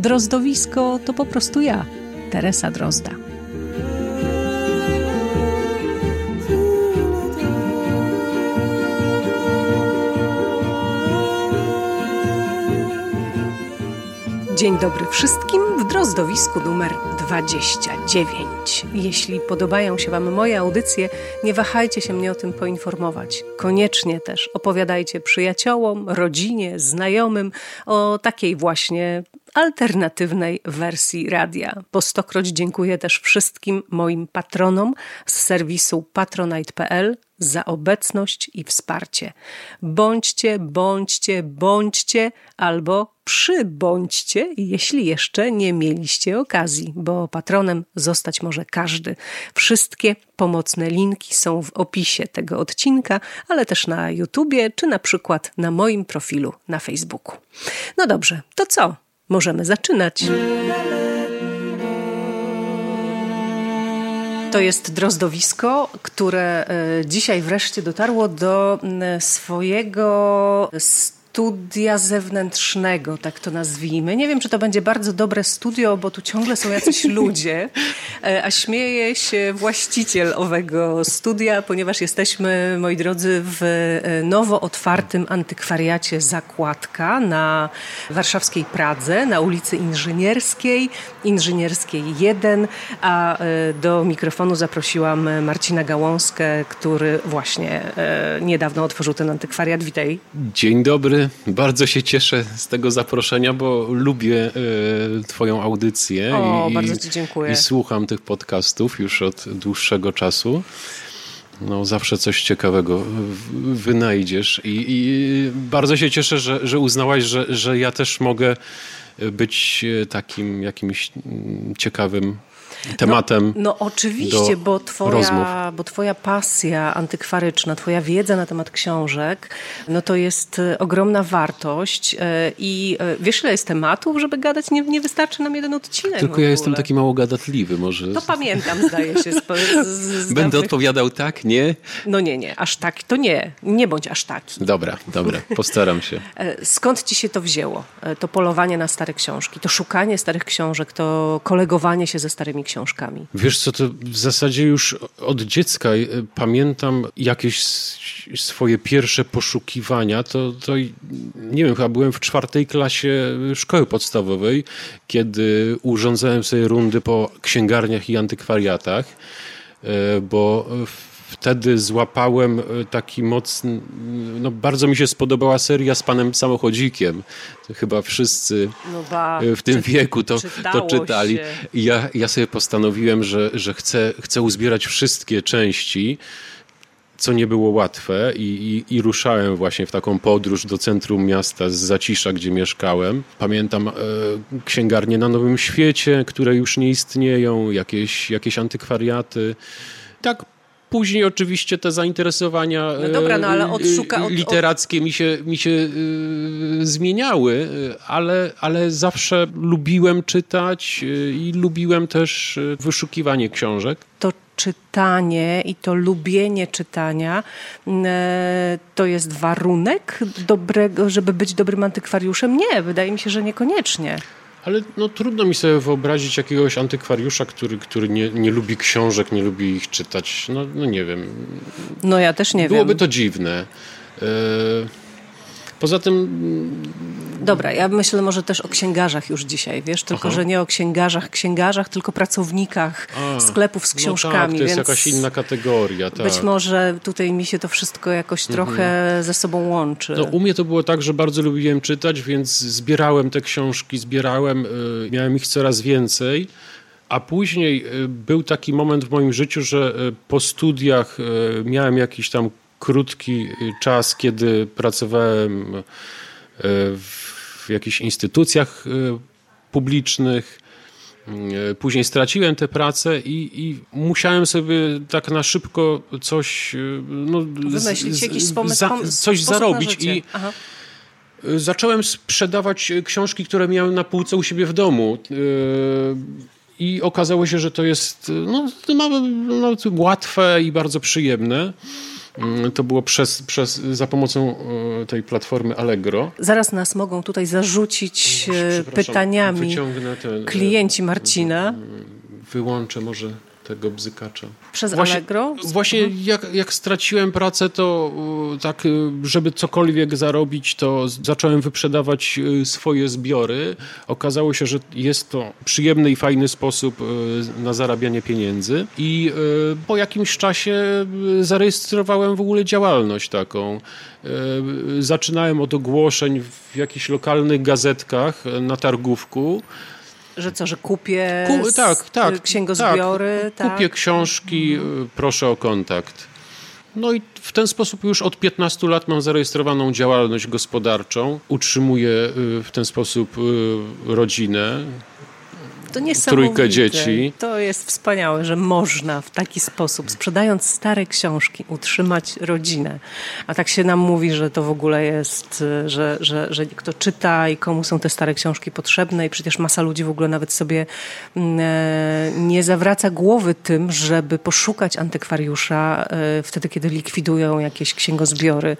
[0.00, 1.84] Drozdowisko to po prostu ja,
[2.30, 3.10] Teresa Drozda.
[14.54, 18.86] Dzień dobry wszystkim w Drozdowisku numer 29.
[18.94, 21.08] Jeśli podobają się Wam moje audycje,
[21.44, 23.44] nie wahajcie się mnie o tym poinformować.
[23.56, 27.52] Koniecznie też opowiadajcie przyjaciołom, rodzinie, znajomym
[27.86, 29.22] o takiej właśnie
[29.54, 31.82] alternatywnej wersji radia.
[31.90, 34.94] Po stokroć dziękuję też wszystkim moim patronom
[35.26, 39.32] z serwisu patronite.pl za obecność i wsparcie.
[39.82, 49.16] Bądźcie, bądźcie, bądźcie albo przybądźcie, jeśli jeszcze nie mieliście okazji, bo patronem zostać może każdy.
[49.54, 55.52] Wszystkie pomocne linki są w opisie tego odcinka, ale też na YouTubie czy na przykład
[55.56, 57.36] na moim profilu na Facebooku.
[57.96, 59.09] No dobrze, to co?
[59.30, 60.24] Możemy zaczynać.
[64.52, 68.78] To jest drozdowisko, które e, dzisiaj wreszcie dotarło do
[69.20, 70.70] swojego
[71.32, 74.16] studia zewnętrznego, tak to nazwijmy.
[74.16, 77.68] Nie wiem, czy to będzie bardzo dobre studio, bo tu ciągle są jacyś ludzie,
[78.24, 85.26] e, a śmieje się właściciel owego studia, ponieważ jesteśmy, moi drodzy, w e, nowo otwartym
[85.28, 87.68] antykwariacie Zakładka na
[88.10, 90.90] warszawskiej Pradze, na ulicy Inżynierskiej,
[91.24, 92.68] Inżynierskiej 1,
[93.00, 97.82] a e, do mikrofonu zaprosiłam Marcina Gałąskę, który właśnie
[98.40, 99.82] niedawno otworzył ten antykwariat.
[99.82, 100.18] Witaj.
[100.54, 101.19] Dzień dobry.
[101.46, 104.50] Bardzo się cieszę z tego zaproszenia, bo lubię
[105.20, 106.36] y, Twoją audycję.
[106.36, 107.52] O, i, bardzo Ci dziękuję.
[107.52, 110.62] I słucham tych podcastów już od dłuższego czasu.
[111.60, 113.02] No, zawsze coś ciekawego
[113.74, 114.60] wynajdziesz.
[114.64, 118.56] I, i bardzo się cieszę, że, że uznałaś, że, że ja też mogę
[119.32, 121.12] być takim jakimś
[121.78, 122.36] ciekawym
[122.96, 123.52] tematem.
[123.56, 129.54] No, no oczywiście, bo twoja, bo twoja pasja antykwaryczna, twoja wiedza na temat książek,
[129.88, 134.70] no to jest e, ogromna wartość e, i e, wiesz ile jest tematów, żeby gadać,
[134.70, 136.20] nie, nie wystarczy nam jeden odcinek.
[136.20, 138.08] Tylko ja jestem taki mało gadatliwy może.
[138.08, 139.32] To pamiętam, zdaje się.
[139.32, 139.46] Z,
[139.86, 141.74] z Będę odpowiadał tak, nie?
[142.06, 144.64] No nie, nie, aż tak, to nie, nie bądź aż taki.
[144.64, 146.20] Dobra, dobra, postaram się.
[146.62, 147.84] Skąd ci się to wzięło?
[148.18, 152.69] To polowanie na stare książki, to szukanie starych książek, to kolegowanie się ze starymi książkami?
[153.34, 157.62] Wiesz co, to w zasadzie już od dziecka e, pamiętam jakieś
[158.36, 160.22] swoje pierwsze poszukiwania.
[160.22, 160.76] To, to
[161.34, 164.64] nie wiem, chyba byłem w czwartej klasie szkoły podstawowej,
[165.06, 169.06] kiedy urządzałem sobie rundy po księgarniach i antykwariatach,
[169.84, 170.68] e, bo
[171.30, 173.80] wtedy złapałem e, taki mocny,
[174.40, 177.22] no bardzo mi się spodobała seria z panem samochodzikiem.
[177.74, 180.36] Chyba wszyscy no ba, e, w tym czy, wieku to,
[180.72, 181.38] to czytali.
[181.74, 186.18] I ja, ja sobie postanowiłem, że, że chcę, chcę uzbierać wszystkie części
[187.20, 191.70] co nie było łatwe i, i, i, ruszałem właśnie w taką podróż do centrum miasta
[191.70, 193.22] z Zacisza, gdzie mieszkałem.
[193.38, 193.92] Pamiętam e,
[194.64, 199.56] księgarnie na Nowym Świecie, które już nie istnieją, jakieś, jakieś antykwariaty.
[200.22, 200.44] Tak
[200.90, 205.70] Później oczywiście te zainteresowania no dobra, no ale odszuka, od, literackie mi się, mi się
[205.70, 207.68] y, zmieniały,
[208.06, 211.00] ale, ale zawsze lubiłem czytać
[211.32, 213.98] i lubiłem też wyszukiwanie książek.
[214.18, 217.42] To czytanie i to lubienie czytania
[218.94, 222.56] to jest warunek dobrego, żeby być dobrym antykwariuszem?
[222.56, 224.18] Nie, wydaje mi się, że niekoniecznie.
[224.64, 229.42] Ale no, trudno mi sobie wyobrazić jakiegoś antykwariusza, który, który nie, nie lubi książek, nie
[229.42, 230.46] lubi ich czytać.
[230.48, 231.26] No, no nie wiem.
[232.02, 232.86] No ja też nie Byłoby wiem.
[232.86, 233.66] Byłoby to dziwne.
[234.20, 234.99] Yy
[235.80, 236.28] Poza tym.
[237.40, 240.36] Dobra, ja myślę może też o księgarzach już dzisiaj, wiesz, tylko Aha.
[240.36, 244.34] że nie o księgarzach, księgarzach, tylko pracownikach A, sklepów z książkami.
[244.34, 246.10] No tak, to jest jakaś inna kategoria.
[246.10, 246.26] Tak.
[246.26, 248.56] Być może tutaj mi się to wszystko jakoś mhm.
[248.56, 250.14] trochę ze sobą łączy.
[250.16, 254.66] No, u mnie to było tak, że bardzo lubiłem czytać, więc zbierałem te książki, zbierałem,
[254.66, 256.46] y, miałem ich coraz więcej.
[257.08, 261.16] A później y, był taki moment w moim życiu, że y, po studiach
[261.64, 262.50] miałem jakiś tam
[262.80, 263.48] krótki
[263.80, 265.82] czas, kiedy pracowałem e,
[266.96, 267.40] w
[267.70, 268.84] w jakichś instytucjach
[269.72, 270.60] publicznych.
[271.78, 274.74] Później straciłem tę pracę i, i, musiałem sobie
[275.08, 276.76] tak na szybko coś.
[277.08, 279.96] No, Wymyślić jakiś pomysł, za, coś zarobić.
[280.04, 280.52] I Aha.
[281.56, 285.18] zacząłem sprzedawać książki, które miałem na półce u siebie w domu.
[286.78, 288.68] I okazało się, że to jest no,
[289.46, 291.72] no, łatwe i bardzo przyjemne.
[292.40, 294.54] Mm, to było przez, przez, za pomocą
[295.02, 296.30] e, tej platformy Allegro.
[296.38, 298.48] Zaraz nas mogą tutaj zarzucić
[298.78, 299.76] e, pytaniami
[300.22, 301.74] ten, klienci Marcina.
[302.52, 303.30] Wyłączę może
[303.70, 304.46] tego bzykacza.
[304.72, 305.54] Przez właśnie, Allegro?
[305.64, 306.22] Właśnie mhm.
[306.24, 308.12] jak, jak straciłem pracę, to
[308.60, 313.76] tak, y, żeby cokolwiek zarobić, to zacząłem wyprzedawać y, swoje zbiory.
[314.06, 317.04] Okazało się, że jest to przyjemny i fajny sposób y,
[317.62, 319.32] na zarabianie pieniędzy i
[319.86, 321.06] po jakimś czasie
[321.40, 323.80] zarejestrowałem w ogóle działalność taką.
[324.98, 329.62] Zaczynałem od ogłoszeń w jakichś lokalnych gazetkach na targówku.
[330.36, 333.52] Że co, że kupię Ku, tak, tak, księgozbiory?
[333.56, 334.78] Tak, kupię książki,
[335.16, 336.30] proszę o kontakt.
[336.96, 341.40] No i w ten sposób już od 15 lat mam zarejestrowaną działalność gospodarczą.
[341.48, 344.84] Utrzymuję y, w ten sposób y, rodzinę.
[345.92, 347.32] To Trójkę dzieci.
[347.38, 352.98] To jest wspaniałe, że można w taki sposób, sprzedając stare książki, utrzymać rodzinę.
[353.46, 357.48] A tak się nam mówi, że to w ogóle jest, że, że, że kto czyta
[357.48, 360.86] i komu są te stare książki potrzebne i przecież masa ludzi w ogóle nawet sobie
[361.36, 368.76] mm, e, nie zawraca głowy tym, żeby poszukać antykwariusza e, wtedy, kiedy likwidują jakieś księgozbiory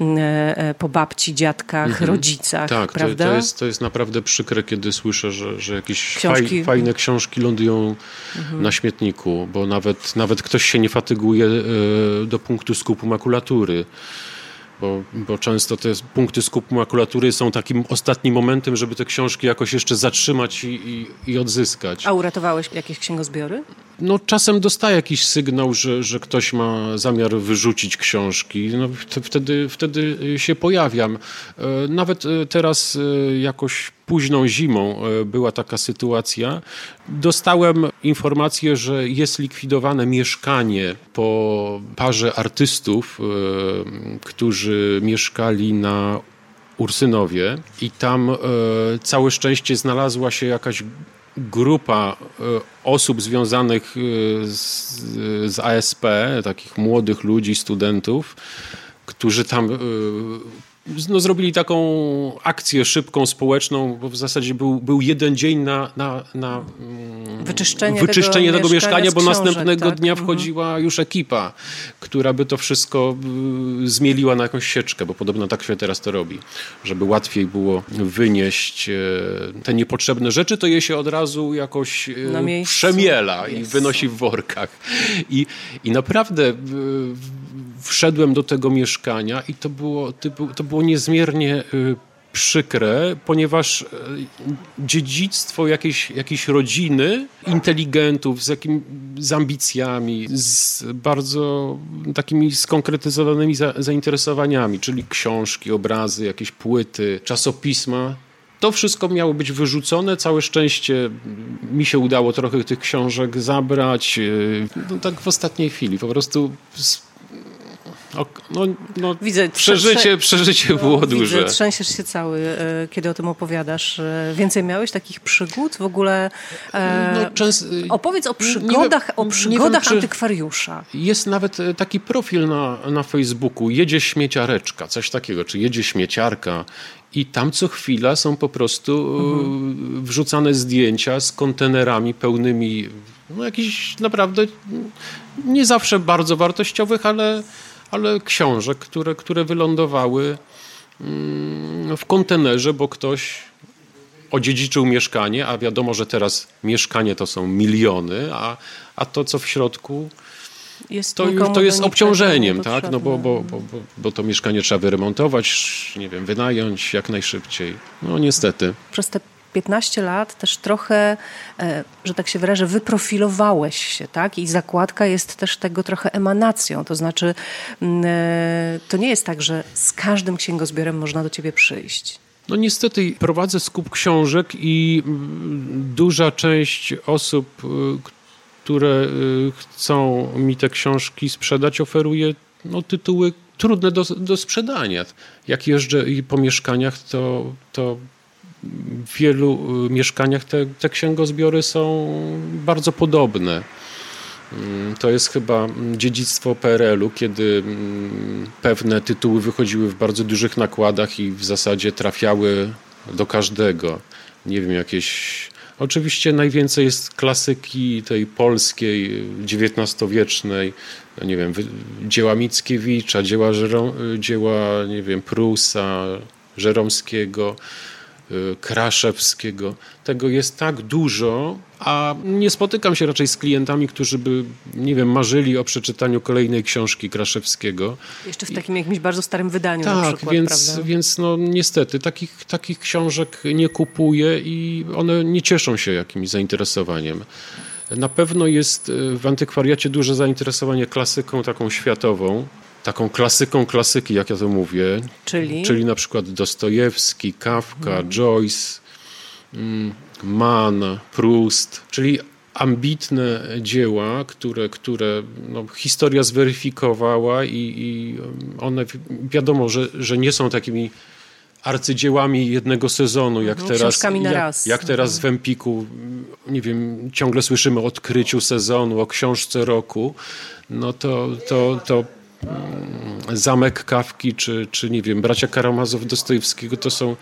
[0.00, 2.10] mm, e, po babci, dziadkach, mhm.
[2.10, 2.68] rodzicach.
[2.68, 3.24] Tak, prawda?
[3.24, 6.66] To, to, jest, to jest naprawdę przykre, kiedy słyszę, że, że jakieś książki książki.
[6.66, 7.94] fajne książki lądują
[8.36, 8.62] mhm.
[8.62, 13.84] na śmietniku, bo nawet, nawet ktoś się nie fatyguje e, do punktu skupu makulatury
[14.82, 19.72] bo, bo często te punkty skupu makulatury są takim ostatnim momentem, żeby te książki jakoś
[19.72, 22.06] jeszcze zatrzymać i, i, i odzyskać.
[22.06, 23.62] A uratowałeś jakieś księgozbiory?
[24.02, 28.68] No czasem dostaję jakiś sygnał, że, że ktoś ma zamiar wyrzucić książki.
[28.68, 28.88] No,
[29.22, 31.18] wtedy, wtedy się pojawiam.
[31.58, 36.62] E, nawet e, teraz e, jakoś późną zimą była taka sytuacja.
[37.08, 43.20] Dostałem informację, że jest likwidowane mieszkanie po parze artystów,
[44.24, 46.20] którzy mieszkali na
[46.78, 48.36] Ursynowie i tam
[49.02, 50.82] całe szczęście znalazła się jakaś
[51.36, 52.44] grupa e,
[52.84, 54.00] osób związanych e,
[54.46, 55.00] z,
[55.46, 56.04] z ASP,
[56.44, 58.36] takich młodych ludzi, studentów,
[59.06, 59.78] którzy tam e,
[61.08, 66.24] no, zrobili taką akcję szybką, społeczną, bo w zasadzie był, był jeden dzień na, na,
[66.34, 69.98] na mm, wyczyszczenie, wyczyszczenie tego, tego mieszkania, bo książek, następnego tak?
[69.98, 70.26] dnia mhm.
[70.26, 71.52] wchodziła już ekipa,
[72.00, 73.16] która by to wszystko
[73.82, 76.38] y, zmieliła na jakąś sieczkę, bo podobno tak się teraz to robi,
[76.84, 78.92] żeby łatwiej było wynieść e,
[79.62, 84.68] te niepotrzebne rzeczy, to je się od razu jakoś e, przemiela i wynosi w workach.
[85.30, 85.46] I,
[85.84, 86.52] i naprawdę
[87.82, 90.12] wszedłem do tego mieszkania i to było,
[90.56, 91.96] to było niezmiernie y,
[92.32, 93.86] przykre, ponieważ y,
[94.78, 98.82] dziedzictwo jakiejś, jakiejś rodziny, inteligentów z, jakim,
[99.18, 101.78] z ambicjami, z bardzo
[102.14, 108.14] takimi skonkretyzowanymi za, zainteresowaniami, czyli książki, obrazy, jakieś płyty, czasopisma.
[108.60, 110.16] To wszystko miało być wyrzucone.
[110.16, 111.10] Całe szczęście
[111.72, 114.18] mi się udało trochę tych książek zabrać.
[114.18, 115.98] Y, no, tak w ostatniej chwili.
[115.98, 116.50] Po prostu
[118.50, 118.66] no,
[118.96, 121.38] no, widzę, przeżycie, przeżycie było no, duże.
[121.38, 123.98] Widzę, trzęsiesz się cały, e, kiedy o tym opowiadasz.
[123.98, 125.76] E, więcej miałeś takich przygód?
[125.76, 126.30] W ogóle
[126.74, 130.84] e, no, częst, opowiedz o przygodach, wiem, o przygodach wiem, antykwariusza.
[130.94, 136.64] Jest nawet taki profil na, na Facebooku, jedzie śmieciareczka, coś takiego, czy jedzie śmieciarka
[137.14, 140.04] i tam co chwila są po prostu mhm.
[140.04, 142.88] wrzucane zdjęcia z kontenerami pełnymi
[143.36, 144.46] no, jakichś naprawdę
[145.44, 147.42] nie zawsze bardzo wartościowych, ale
[147.92, 150.38] ale książek, które, które wylądowały
[151.00, 153.38] mm, w kontenerze, bo ktoś
[154.30, 158.56] odziedziczył mieszkanie, a wiadomo, że teraz mieszkanie to są miliony, a,
[158.96, 160.08] a to, co w środku
[160.90, 162.90] jest to, to jest obciążeniem, tak?
[162.90, 163.62] No bo, bo, bo,
[163.98, 167.76] bo to mieszkanie trzeba wyremontować, nie wiem, wynająć jak najszybciej.
[168.02, 168.74] No niestety.
[168.92, 169.20] Przez te
[169.52, 171.16] 15 lat też trochę,
[171.58, 174.38] e, że tak się wyrażę, wyprofilowałeś się, tak?
[174.38, 176.84] I zakładka jest też tego trochę emanacją.
[176.84, 177.34] To znaczy,
[177.82, 182.18] mm, e, to nie jest tak, że z każdym księgozbiorem można do ciebie przyjść.
[182.48, 187.68] No niestety prowadzę skup książek i mm, duża część osób, y,
[188.64, 189.06] które
[189.48, 195.04] y, chcą mi te książki sprzedać, oferuje no, tytuły trudne do, do sprzedania.
[195.48, 197.96] Jak jeżdżę po mieszkaniach, to, to
[199.06, 199.58] w wielu
[199.90, 202.08] mieszkaniach te, te księgozbiory są
[202.52, 203.62] bardzo podobne.
[204.52, 205.66] Mm, to jest chyba
[205.96, 212.72] dziedzictwo PRL-u, kiedy mm, pewne tytuły wychodziły w bardzo dużych nakładach i w zasadzie trafiały
[213.12, 214.00] do każdego.
[214.46, 215.52] Nie wiem, jakieś.
[215.78, 220.72] Oczywiście najwięcej jest klasyki tej polskiej, XIX-wiecznej,
[221.24, 221.52] nie wiem,
[222.02, 223.50] dzieła Mickiewicza, dzieła,
[224.18, 226.04] dzieła nie wiem, Prusa,
[226.56, 227.56] Żeromskiego.
[228.30, 229.74] Y, Kraszewskiego.
[230.04, 235.12] Tego jest tak dużo, a nie spotykam się raczej z klientami, którzy by, nie wiem,
[235.12, 237.96] marzyli o przeczytaniu kolejnej książki Kraszewskiego.
[238.26, 240.82] Jeszcze w takim jakimś bardzo starym wydaniu tak, na przykład, więc, prawda?
[240.88, 247.24] więc no niestety takich, takich książek nie kupuję i one nie cieszą się jakimś zainteresowaniem.
[247.90, 252.46] Na pewno jest y, w antykwariacie duże zainteresowanie klasyką taką światową
[252.84, 255.00] taką klasyką klasyki, jak ja to mówię.
[255.24, 255.62] Czyli?
[255.62, 258.10] Czyli na przykład Dostojewski, Kafka, hmm.
[258.10, 258.80] Joyce,
[259.54, 262.18] mm, Mann, Proust, czyli
[262.54, 268.18] ambitne dzieła, które, które no, historia zweryfikowała i, i
[268.58, 268.84] one
[269.22, 270.90] wiadomo, że, że nie są takimi
[271.62, 275.86] arcydziełami jednego sezonu, jak mhm, teraz, jak, jak teraz w Empiku,
[276.46, 280.14] nie wiem, ciągle słyszymy o odkryciu sezonu, o książce roku,
[280.70, 282.04] no to, to, to
[283.32, 287.16] Zamek Kawki, czy, czy nie wiem, Bracia Karamazow Dostojewskiego, to są,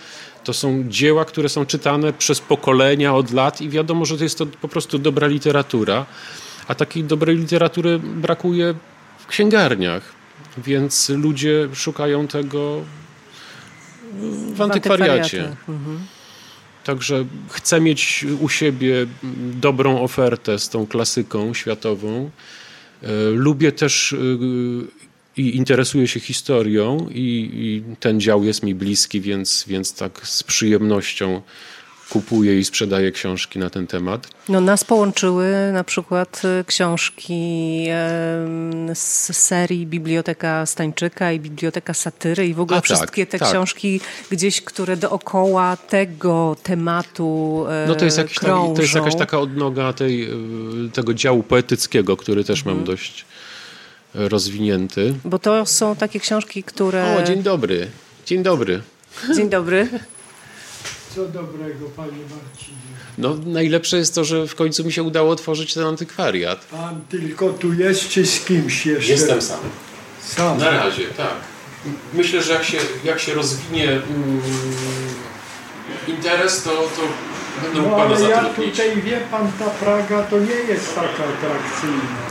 [0.45, 4.39] to są dzieła, które są czytane przez pokolenia od lat i wiadomo, że to jest
[4.39, 6.07] to po prostu dobra literatura,
[6.69, 8.75] a takiej dobrej literatury brakuje
[9.19, 10.13] w księgarniach,
[10.59, 12.83] więc ludzie szukają tego
[14.55, 15.57] w antykwariacie.
[15.69, 16.01] Mhm.
[16.85, 19.07] Także chcę mieć u siebie
[19.61, 22.31] dobrą ofertę z tą klasyką światową.
[23.03, 24.17] E, lubię też e,
[25.41, 30.43] i interesuję się historią i, i, ten dział jest mi bliski, więc, więc tak z
[30.43, 31.43] przyjemnością
[32.11, 34.29] kupuję i sprzedaję książki na ten temat.
[34.49, 37.87] No nas połączyły na przykład y, książki
[38.95, 43.39] z serii Biblioteka Stańczyka i Biblioteka Satyry i w ogóle A, tak, wszystkie tak, te
[43.39, 43.49] tak.
[43.49, 49.39] książki gdzieś, które dookoła tego tematu e, no to jest, jakiś to jest jakaś taka
[49.41, 50.29] odnoga tej, e,
[50.93, 52.87] tego działu poetyckiego, który też mam mhm.
[52.87, 53.25] dość
[54.15, 55.15] rozwinięty.
[55.25, 57.19] Bo to są takie książki, które...
[57.23, 57.87] O, dzień dobry.
[58.27, 58.83] Dzień dobry.
[59.37, 59.89] Dzień dobry.
[61.15, 62.79] Co dobrego, panie Marcinie?
[63.19, 66.65] No, najlepsze jest to, że w końcu mi się udało otworzyć ten antykwariat.
[66.65, 69.13] Pan tylko tu jest, czy z kimś jeszcze?
[69.13, 69.59] Jestem sam.
[70.23, 70.59] Sam?
[70.59, 71.35] Na razie, tak.
[72.15, 74.41] Myślę, że jak się, jak się rozwinie mm,
[76.09, 77.03] interes, to, to
[77.63, 78.79] będę mógł no, pana zatrudnić.
[78.79, 82.30] ja tutaj, wie pan, ta Praga to nie jest taka atrakcyjna.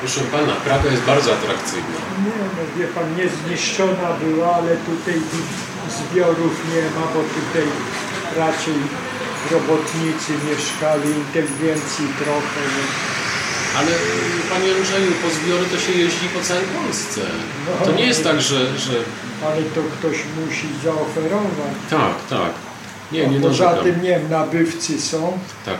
[0.00, 1.98] Proszę pana, Praga jest bardzo atrakcyjna.
[2.26, 5.20] Nie, no wie pan, niezniszczona była, ale tutaj
[5.96, 7.68] zbiorów nie ma, bo tutaj
[8.36, 8.78] raczej
[9.52, 12.60] robotnicy mieszkali, inteligencji trochę.
[12.74, 12.82] No.
[13.78, 13.90] Ale
[14.50, 17.20] panie Andrzeju, po zbiory to się jeździ po całej Polsce.
[17.66, 18.92] No, to nie jest tak, że, że...
[19.46, 21.74] Ale to ktoś musi zaoferować.
[21.90, 22.50] Tak, tak.
[23.12, 25.38] Nie, nie Poza tym, nie wiem, nabywcy są.
[25.64, 25.78] Tak.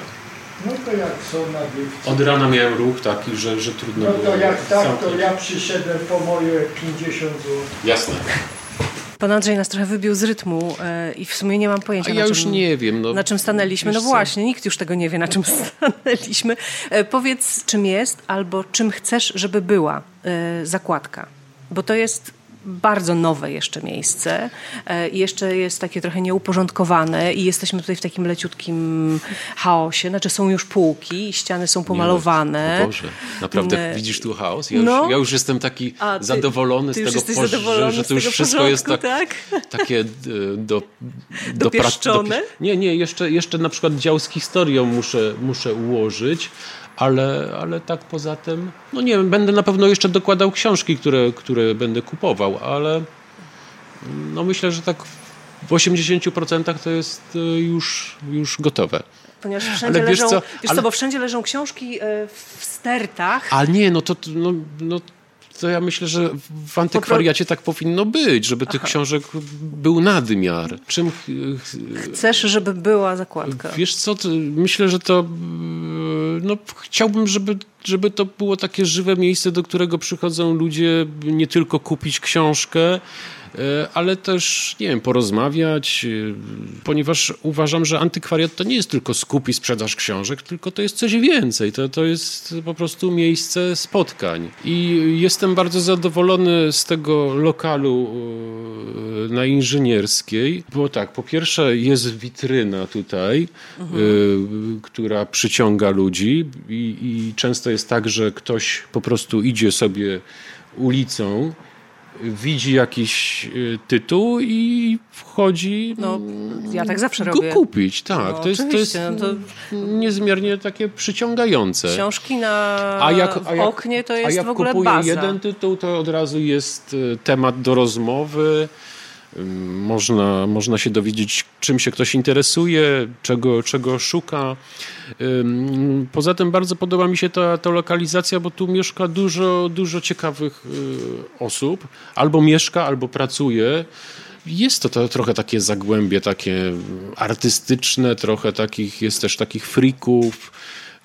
[0.67, 2.11] No to jak są nabywcy.
[2.11, 4.25] Od rana miałem ruch taki, że, że trudno no było.
[4.25, 7.53] No to jak tak, to ja przyszedłem po moje 50 zł.
[7.85, 8.15] Jasne.
[9.19, 12.15] Pan Andrzej nas trochę wybił z rytmu e, i w sumie nie mam pojęcia, A
[12.15, 13.03] ja już nie wiem.
[13.03, 13.93] No, na czym stanęliśmy.
[13.93, 15.43] No właśnie, nikt już tego nie wie, na czym
[15.75, 16.57] stanęliśmy.
[16.91, 21.27] E, powiedz, czym jest albo czym chcesz, żeby była e, zakładka.
[21.71, 22.31] Bo to jest
[22.67, 24.51] bardzo nowe jeszcze miejsce
[24.87, 29.21] e, i jeszcze jest takie trochę nieuporządkowane i jesteśmy tutaj w takim leciutkim
[29.57, 30.09] chaosie.
[30.09, 32.79] Znaczy są już półki i ściany są pomalowane.
[32.81, 33.09] Nie, Boże,
[33.41, 34.71] naprawdę e, widzisz tu chaos?
[34.71, 35.03] Ja, no.
[35.03, 38.27] już, ja już jestem taki ty, zadowolony ty z tego, poż- że, że to już
[38.27, 39.35] wszystko porządku, jest tak, tak?
[39.79, 40.05] takie e,
[40.57, 40.83] do,
[41.55, 41.71] do, do,
[42.05, 42.25] do
[42.61, 46.51] Nie, nie, jeszcze, jeszcze na przykład dział z historią muszę, muszę ułożyć,
[46.97, 51.33] ale, ale tak poza tym, no nie wiem, będę na pewno jeszcze dokładał książki, które,
[51.33, 53.03] które będę kupował, ale
[54.35, 54.97] no myślę, że tak
[55.69, 59.03] w 80% to jest e, już, już gotowe.
[59.43, 60.77] Ponieważ wszędzie ale leżą, wiesz co, wiesz ale...
[60.77, 62.27] co, bo wszędzie leżą książki e,
[62.59, 63.49] w stertach.
[63.51, 65.01] A nie, no to, no, no
[65.57, 66.31] to ja myślę, że
[66.67, 68.73] w antykwariacie tak powinno być, żeby Aha.
[68.73, 69.23] tych książek
[69.61, 70.79] był nadmiar.
[70.87, 71.11] Czym
[71.97, 73.69] chcesz, żeby była zakładka?
[73.77, 74.15] Wiesz co,
[74.51, 75.25] myślę, że to
[76.43, 81.81] no, chciałbym, żeby, żeby to było takie żywe miejsce, do którego przychodzą ludzie nie tylko
[81.81, 83.01] kupić książkę,
[83.59, 86.35] E, ale też, nie wiem, porozmawiać, e,
[86.85, 90.97] ponieważ uważam, że antykwariat to nie jest tylko skup i sprzedaż książek, tylko to jest
[90.97, 91.73] coś więcej.
[91.73, 94.51] To, to jest po prostu miejsce spotkań.
[94.65, 98.07] I jestem bardzo zadowolony z tego lokalu,
[99.31, 104.81] na inżynierskiej, bo tak, po pierwsze jest witryna tutaj, mhm.
[104.83, 110.21] która przyciąga ludzi i, i często jest tak, że ktoś po prostu idzie sobie
[110.77, 111.53] ulicą,
[112.23, 115.95] widzi jakiś y, tytuł i wchodzi.
[115.99, 116.21] No,
[116.73, 117.53] ja tak zawsze go robię.
[117.53, 118.35] kupić, tak.
[118.35, 119.35] No, to, jest, to jest no to...
[119.77, 121.89] niezmiernie takie przyciągające.
[121.89, 125.11] Książki na a jak, a jak, oknie to jest a jak w ogóle kupuję baza.
[125.11, 128.69] jeden tytuł, to od razu jest y, temat do rozmowy.
[129.73, 134.57] Można, można się dowiedzieć, czym się ktoś interesuje, czego, czego szuka.
[136.13, 140.67] Poza tym bardzo podoba mi się ta, ta lokalizacja, bo tu mieszka dużo, dużo ciekawych
[140.67, 141.89] y, osób.
[142.15, 143.85] Albo mieszka, albo pracuje.
[144.47, 146.73] Jest to, to trochę takie zagłębie, takie
[147.17, 150.53] artystyczne, trochę takich, jest też takich frików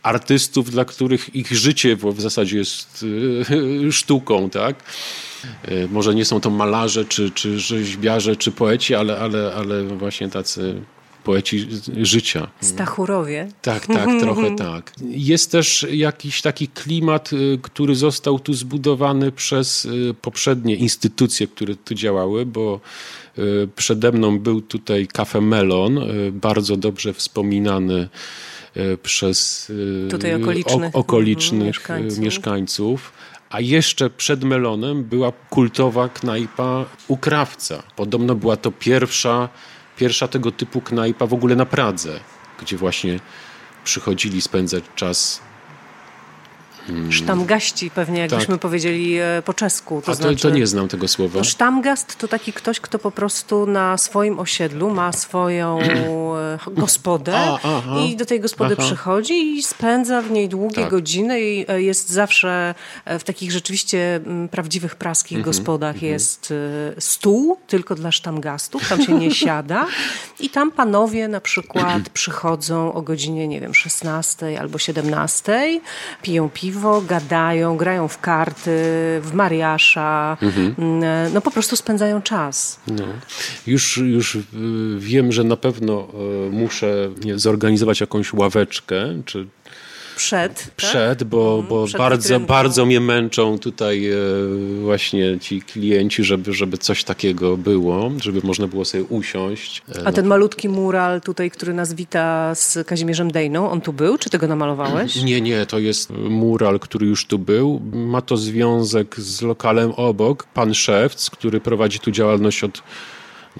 [0.03, 3.05] artystów, dla których ich życie w zasadzie jest
[3.84, 4.84] y, sztuką, tak?
[5.70, 10.29] Y, może nie są to malarze, czy, czy rzeźbiarze, czy poeci, ale, ale, ale właśnie
[10.29, 10.81] tacy
[11.24, 11.67] poeci
[12.01, 12.48] życia.
[12.62, 13.48] Stachurowie.
[13.62, 14.93] Tak, tak, trochę tak.
[15.10, 19.88] Jest też jakiś taki klimat, y, który został tu zbudowany przez
[20.22, 22.79] poprzednie instytucje, które tu działały, bo
[23.75, 26.00] przede mną był tutaj Cafe Melon,
[26.31, 28.10] bardzo dobrze wspominany E,
[29.04, 29.72] przez
[30.08, 32.20] e, Tutaj okolicznych, okolicznych mieszkańców.
[32.20, 33.13] mieszkańców.
[33.50, 37.84] A jeszcze przed Melonem była kultowa knajpa Ukrawca.
[37.96, 39.50] Podobno była to pierwsza,
[39.98, 42.20] pierwsza tego typu knajpa w ogóle na Pradze,
[42.62, 43.20] gdzie właśnie
[43.84, 45.42] przychodzili spędzać czas
[46.88, 47.11] Hmm.
[47.11, 48.61] Sztamgaści pewnie, jakbyśmy tak.
[48.61, 50.01] powiedzieli e, po czesku.
[50.05, 51.43] To A to, znaczy, to nie znam tego słowa.
[51.43, 57.59] Sztamgast to taki ktoś, kto po prostu na swoim osiedlu ma swoją e, gospodę a,
[58.05, 58.88] i do tej gospody aha.
[58.88, 60.91] przychodzi i spędza w niej długie tak.
[60.91, 64.19] godziny i e, jest zawsze w takich rzeczywiście
[64.51, 66.11] prawdziwych praskich mhm, gospodach mhm.
[66.11, 66.53] jest
[67.00, 69.88] stół tylko dla sztamgastów, tam się nie siada
[70.39, 75.81] i tam panowie na przykład przychodzą o godzinie, nie wiem, 16 albo 17,
[76.22, 78.72] piją piwo piwo, gadają, grają w karty,
[79.22, 80.75] w mariasza, mhm.
[80.77, 82.79] Mm, no po prostu spędzają czas.
[82.88, 83.03] No.
[83.68, 84.42] Już, już y,
[84.98, 86.07] wiem, że na pewno
[86.48, 89.48] y, muszę zorganizować jakąś ławeczkę, czy
[90.15, 90.63] przed.
[90.63, 90.75] Tak?
[90.75, 94.15] Przed, bo, mhm, bo przed bardzo, bardzo mnie męczą tutaj e,
[94.81, 99.81] właśnie ci klienci, żeby, żeby coś takiego było, żeby można było sobie usiąść.
[99.95, 104.17] E, A ten malutki mural tutaj, który nas wita z Kazimierzem Dejną, on tu był?
[104.17, 105.24] Czy ty go namalowałeś?
[105.24, 107.81] Nie, nie, to jest mural, który już tu był.
[107.93, 110.43] Ma to związek z lokalem obok.
[110.53, 112.83] Pan Szewc, który prowadzi tu działalność od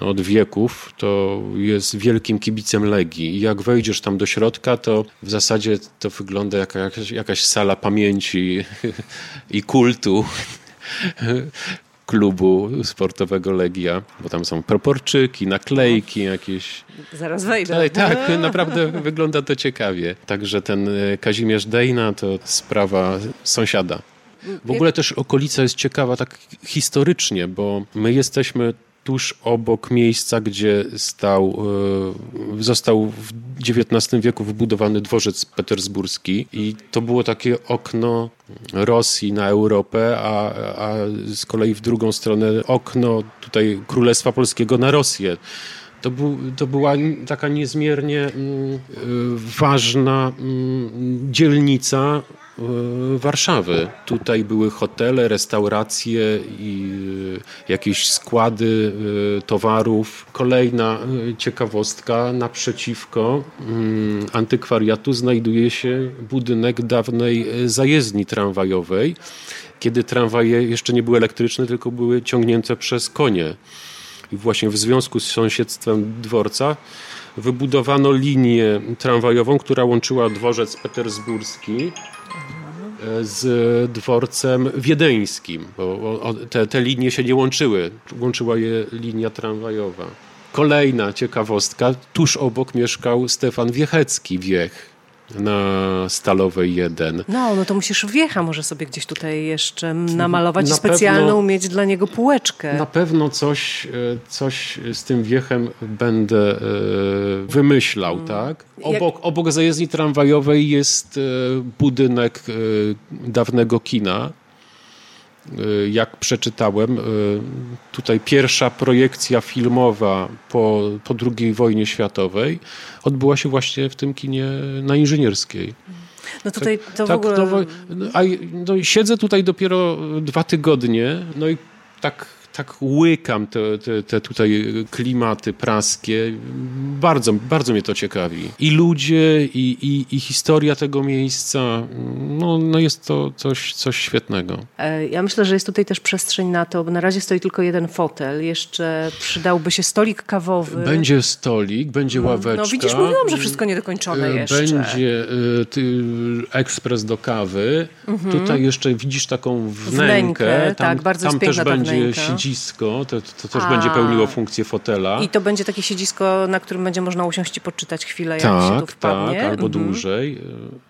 [0.00, 3.36] no, od wieków, to jest wielkim kibicem Legii.
[3.36, 7.76] I jak wejdziesz tam do środka, to w zasadzie to wygląda jak jakaś, jakaś sala
[7.76, 8.64] pamięci
[9.50, 10.24] i kultu
[12.06, 16.84] klubu sportowego Legia, bo tam są proporczyki, naklejki jakieś.
[17.12, 17.90] Zaraz wejdę.
[17.90, 20.14] Tak, tak naprawdę wygląda to ciekawie.
[20.26, 24.02] Także ten e, Kazimierz Dejna to sprawa sąsiada.
[24.64, 30.84] W ogóle też okolica jest ciekawa tak historycznie, bo my jesteśmy tuż obok miejsca, gdzie
[30.96, 31.58] stał,
[32.58, 33.32] e, został w
[33.68, 38.30] XIX wieku wybudowany dworzec petersburski i to było takie okno
[38.72, 40.94] Rosji na Europę, a, a
[41.26, 45.36] z kolei w drugą stronę okno tutaj Królestwa Polskiego na Rosję.
[46.02, 46.92] To, był, to była
[47.26, 48.78] taka niezmiernie mm, e,
[49.58, 52.22] ważna mm, dzielnica
[53.16, 53.88] Warszawy.
[54.06, 56.92] Tutaj były hotele, restauracje i
[57.68, 58.92] e, jakieś składy
[59.38, 60.26] e, towarów.
[60.32, 60.98] Kolejna
[61.38, 69.16] ciekawostka, naprzeciwko mm, antykwariatu znajduje się budynek dawnej zajezdni tramwajowej,
[69.80, 73.54] kiedy tramwaje jeszcze nie były elektryczne, tylko były ciągnięte przez konie.
[74.32, 76.76] I właśnie w związku z sąsiedztwem dworca
[77.36, 81.92] wybudowano linię tramwajową, która łączyła dworzec petersburski
[83.22, 87.90] z dworcem wiedeńskim, bo te, te linie się nie łączyły.
[88.20, 90.06] Łączyła je linia tramwajowa.
[90.52, 94.91] Kolejna ciekawostka, tuż obok mieszkał Stefan Wiechecki, Wiech,
[95.40, 97.24] na Stalowej 1.
[97.28, 101.68] No, no to musisz wiecha może sobie gdzieś tutaj jeszcze namalować na specjalną pewno, mieć
[101.68, 102.74] dla niego półeczkę.
[102.74, 103.90] Na pewno coś, e,
[104.28, 106.60] coś z tym wiechem będę e,
[107.46, 108.28] wymyślał, hmm.
[108.28, 108.64] tak?
[108.82, 109.24] Obok, Jak...
[109.26, 111.20] obok zajezdni tramwajowej jest e,
[111.78, 112.42] budynek
[113.10, 114.30] dawnego kina,
[115.90, 117.02] jak przeczytałem, y,
[117.92, 122.58] tutaj pierwsza projekcja filmowa po, po II wojnie światowej
[123.02, 124.44] odbyła się właśnie w tym kinie
[124.82, 125.74] na Inżynierskiej.
[126.44, 127.36] No tutaj to tak, w ogóle...
[127.36, 127.64] To,
[128.12, 128.20] a,
[128.52, 131.56] no, siedzę tutaj dopiero dwa tygodnie, no i
[132.00, 136.32] tak tak łykam te, te, te tutaj klimaty praskie.
[137.00, 138.48] Bardzo, bardzo mnie to ciekawi.
[138.58, 141.82] I ludzie, i, i, i historia tego miejsca.
[142.18, 144.58] No, no jest to coś, coś świetnego.
[144.78, 147.62] E, ja myślę, że jest tutaj też przestrzeń na to, bo na razie stoi tylko
[147.62, 148.44] jeden fotel.
[148.44, 150.84] Jeszcze przydałby się stolik kawowy.
[150.84, 152.30] Będzie stolik, będzie mm.
[152.30, 152.62] ławeczka.
[152.62, 154.62] No widzisz, mówiłam, że wszystko niedokończone e, jeszcze.
[154.62, 155.24] Będzie
[155.60, 156.02] y, ty,
[156.52, 157.88] ekspres do kawy.
[158.08, 158.40] Mhm.
[158.40, 159.90] Tutaj jeszcze widzisz taką wnękę.
[159.90, 162.22] wnękę tam, tak, bardzo tam też będzie wnęka.
[162.42, 163.70] Siedzisko, to, to też A.
[163.70, 165.20] będzie pełniło funkcję fotela.
[165.20, 168.74] I to będzie takie siedzisko, na którym będzie można usiąść i poczytać chwilę, jak tak,
[168.74, 169.40] się tu wpadnie.
[169.40, 169.84] Tak, albo mhm.
[169.84, 170.40] dłużej.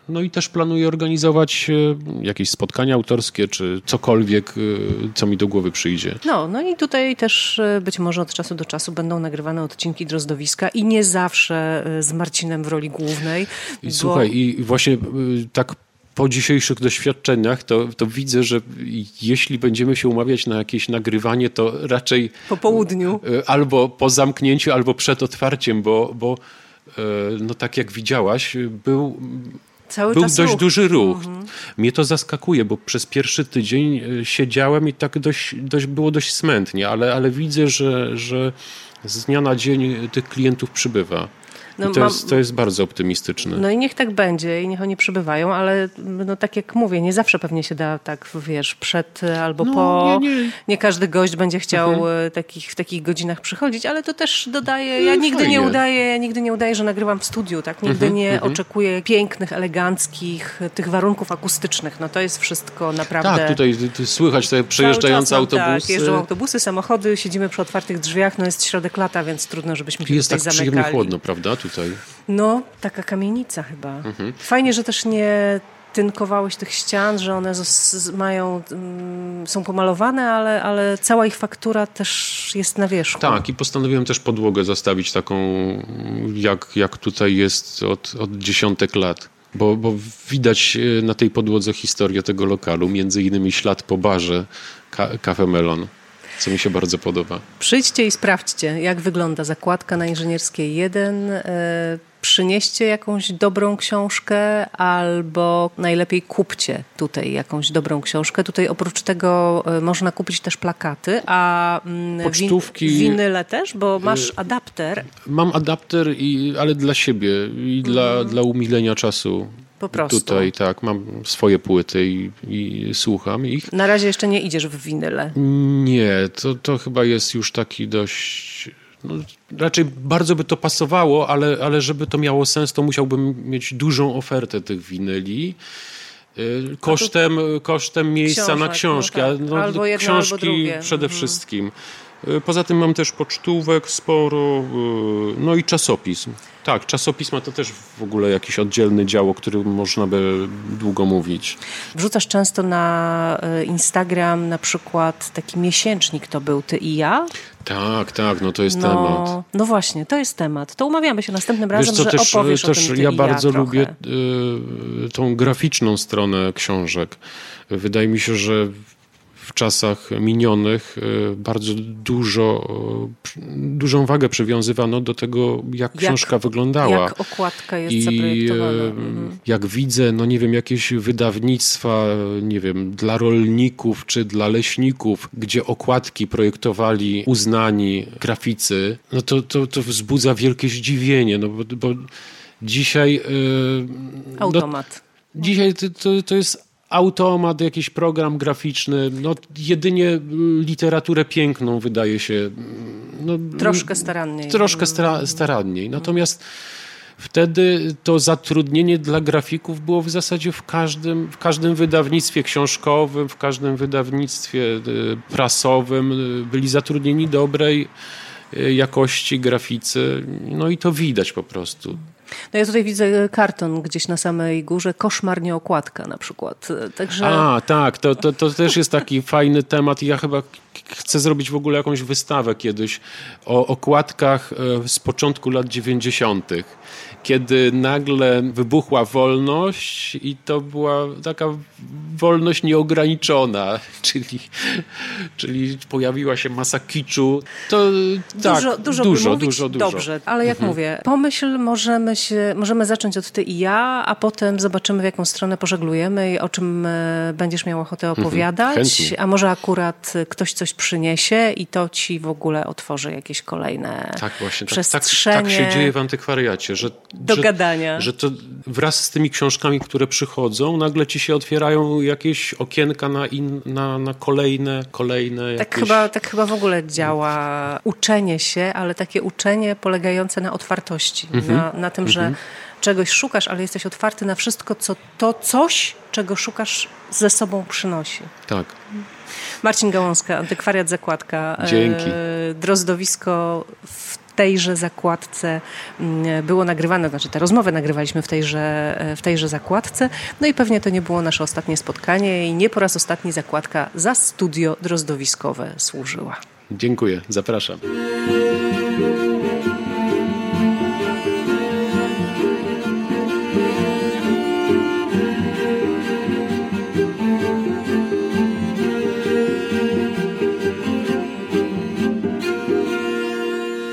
[0.09, 4.61] No i też planuję organizować e, jakieś spotkania autorskie, czy cokolwiek, e,
[5.15, 6.19] co mi do głowy przyjdzie.
[6.25, 10.07] No, no i tutaj też e, być może od czasu do czasu będą nagrywane odcinki
[10.07, 13.47] Drozdowiska i nie zawsze z Marcinem w roli głównej.
[13.83, 13.93] I bo...
[13.93, 14.99] Słuchaj, i właśnie
[15.53, 15.75] tak
[16.15, 18.61] po dzisiejszych doświadczeniach to, to widzę, że
[19.23, 24.95] jeśli będziemy się umawiać na jakieś nagrywanie, to raczej po południu albo po zamknięciu, albo
[24.95, 26.39] przed otwarciem, bo, bo
[27.41, 29.21] no tak jak widziałaś, był
[29.93, 30.57] Cały był dość ruch.
[30.61, 31.17] duży ruch.
[31.17, 31.47] Mhm.
[31.77, 36.35] Mnie to zaskakuje, bo przez pierwszy tydzień e, siedziałem i tak dość, dość było dość
[36.35, 38.53] smętnie, ale, ale widzę, że, że
[39.05, 41.29] z dnia na dzień tych klientów przybywa.
[41.79, 43.57] No, to, mam, jest, to jest bardzo optymistyczne.
[43.57, 47.13] No i niech tak będzie i niech oni przybywają, ale no tak jak mówię, nie
[47.13, 50.19] zawsze pewnie się da tak, wiesz, przed albo no, po.
[50.21, 50.51] Nie, nie.
[50.69, 52.27] nie, każdy gość będzie chciał mhm.
[52.27, 55.53] E, takich, w takich godzinach przychodzić, ale to też dodaje, no, ja nigdy fajnie.
[55.53, 57.83] nie udaję, ja nigdy nie udaję, że nagrywam w studiu, tak?
[57.83, 58.53] Nigdy mhm, nie mhm.
[58.53, 62.01] oczekuję pięknych, eleganckich, tych warunków akustycznych.
[62.01, 63.39] No to jest wszystko naprawdę...
[63.39, 65.81] Tak, tutaj słychać te przejeżdżające autobusy.
[65.81, 70.07] Tak, jeżdżą autobusy, samochody, siedzimy przy otwartych drzwiach, no jest środek lata, więc trudno, żebyśmy
[70.07, 70.67] się jest tutaj tak zamykali.
[70.67, 71.57] Jest tak przyjemnie chłodno, prawda?
[72.29, 73.97] No, taka kamienica chyba.
[73.97, 74.33] Mhm.
[74.39, 75.61] Fajnie, że też nie
[75.93, 77.53] tynkowałeś tych ścian, że one
[78.17, 83.21] mają, mm, są pomalowane, ale, ale cała ich faktura też jest na wierzchu.
[83.21, 85.37] Tak, i postanowiłem też podłogę zostawić taką,
[86.35, 89.29] jak, jak tutaj jest od, od dziesiątek lat.
[89.55, 89.95] Bo, bo
[90.31, 94.47] widać e, na tej podłodze historię tego lokalu, między innymi ślad po barze
[95.23, 95.87] Cafe Melon
[96.43, 97.41] co mi się bardzo podoba.
[97.59, 101.31] Przyjdźcie i sprawdźcie, jak wygląda zakładka na Inżynierskiej 1.
[101.31, 101.43] E,
[102.21, 108.45] przynieście jakąś dobrą książkę albo najlepiej kupcie tutaj jakąś dobrą książkę.
[108.45, 113.99] Tutaj oprócz tego e, można kupić też plakaty, a mm, Pocztówki, win winyle też, bo
[113.99, 115.05] masz e, adapter.
[115.27, 118.29] Mam adapter, i, ale dla siebie i dla, mm.
[118.29, 119.47] dla umilenia czasu.
[119.83, 120.21] Po prostu.
[120.21, 123.73] Tutaj tak, mam swoje płyty i, i, słucham ich.
[123.73, 125.33] Na razie jeszcze nie idziesz w winyle.
[125.85, 128.71] Nie, to, to chyba jest już taki dość.
[129.05, 129.15] No,
[129.59, 134.15] raczej bardzo by to pasowało, ale, ale żeby to miało sens, to musiałbym mieć dużą
[134.15, 135.55] ofertę tych winyli.
[136.39, 139.19] Y, kosztem, kosztem miejsca książek, na książki.
[139.19, 139.51] No tak.
[139.51, 140.79] no, albo jedno, książki albo drugie.
[140.81, 141.19] przede mhm.
[141.19, 141.73] wszystkim.
[142.29, 146.33] Y, poza tym mam też pocztówek sporo, y, no i czasopism.
[146.65, 150.49] Tak, czasopisma to też w ogóle jakiś oddzielny dział, o którym można by
[150.81, 151.59] długo mówić.
[151.95, 157.27] Wrzucasz często na e, Instagram na przykład taki miesięcznik to był Ty i ja?
[157.65, 159.45] Tak, tak, no to jest no, temat.
[159.55, 160.75] No właśnie, to jest temat.
[160.75, 163.51] To umawiamy się następnym razem, co, że też, opowiesz też o tym ty ja bardzo
[163.51, 163.95] ja lubię
[165.07, 167.17] y, tą graficzną stronę książek.
[167.71, 168.69] Wydaje mi się, że
[169.43, 171.75] w czasach minionych e, bardzo
[172.05, 172.69] dużo,
[173.37, 177.03] e, dużą wagę przywiązywano do tego, jak, jak książka wyglądała.
[177.03, 178.83] Jak okładka jest I zaprojektowana.
[178.83, 179.39] E, mhm.
[179.47, 182.07] Jak widzę, no nie wiem, jakieś wydawnictwa,
[182.43, 189.67] nie wiem, dla rolników czy dla leśników, gdzie okładki projektowali uznani graficy, no to, to,
[189.67, 191.89] to wzbudza wielkie zdziwienie, no bo, bo
[192.63, 193.13] dzisiaj...
[193.15, 195.03] Yy, Automat.
[195.35, 200.21] No, dzisiaj to, to, to jest automat, jakiś program graficzny, no jedynie
[200.61, 202.51] literaturę piękną wydaje się.
[203.21, 204.51] No, troszkę staranniej.
[204.51, 205.91] Troszkę stara, staranniej.
[205.91, 206.45] Natomiast
[207.19, 213.37] wtedy to zatrudnienie dla grafików było w zasadzie w każdym, w każdym wydawnictwie książkowym, w
[213.37, 214.81] każdym wydawnictwie y,
[215.31, 216.15] prasowym.
[216.53, 217.89] Byli zatrudnieni dobrej
[218.57, 220.27] y, jakości graficy.
[220.49, 221.99] No i to widać po prostu.
[222.53, 226.69] No ja tutaj widzę karton gdzieś na samej górze, koszmar nie okładka na przykład.
[226.97, 227.27] Także...
[227.27, 230.43] A, tak, to, to, to też jest taki fajny temat i ja chyba
[230.89, 233.01] chcę zrobić w ogóle jakąś wystawę kiedyś
[233.47, 236.51] o okładkach e, z początku lat 90
[237.23, 241.47] kiedy nagle wybuchła wolność i to była taka
[242.17, 244.41] wolność nieograniczona, czyli,
[245.37, 247.43] czyli pojawiła się masa kiczu.
[247.71, 247.91] To,
[248.35, 250.69] dużo, tak, dużo, dużo, dużo, dużo, Dobrze, ale jak mhm.
[250.69, 255.05] mówię, pomyśl, możemy zacząć, e, możemy zacząć od ty i ja, a potem zobaczymy, w
[255.05, 258.27] jaką stronę pożeglujemy i o czym e, będziesz miał ochotę mhm.
[258.27, 259.01] opowiadać.
[259.01, 264.13] Mhm, a może akurat ktoś coś przyniesie i to ci w ogóle otworzy jakieś kolejne
[264.21, 265.03] tak, właśnie, przestrzenie.
[265.25, 268.01] Tak, tak, tak się dzieje w antykwariacie, że, do że, gadania.
[268.01, 268.31] Że to
[268.67, 273.99] wraz z tymi książkami, które przychodzą, nagle ci się otwierają jakieś okienka na, in, na,
[273.99, 275.81] na kolejne, kolejne tak jakieś...
[275.81, 281.57] chyba, tak chyba w ogóle działa uczenie się, ale takie uczenie polegające na otwartości, mhm.
[281.57, 282.37] na, na tym, że mhm.
[282.81, 288.23] czegoś szukasz, ale jesteś otwarty na wszystko, co to coś, czego szukasz, ze sobą przynosi.
[288.47, 288.67] Tak.
[289.63, 291.63] Marcin Gałązka, Antykwariat Zakładka.
[291.67, 292.05] Dzięki.
[292.05, 295.61] E, drozdowisko w tejże zakładce
[296.01, 300.11] mm, było nagrywane, znaczy te rozmowy nagrywaliśmy w tejże, e, w tejże zakładce.
[300.41, 303.91] No i pewnie to nie było nasze ostatnie spotkanie i nie po raz ostatni zakładka
[303.95, 306.37] za studio drozdowiskowe służyła.
[306.71, 307.79] Dziękuję, zapraszam.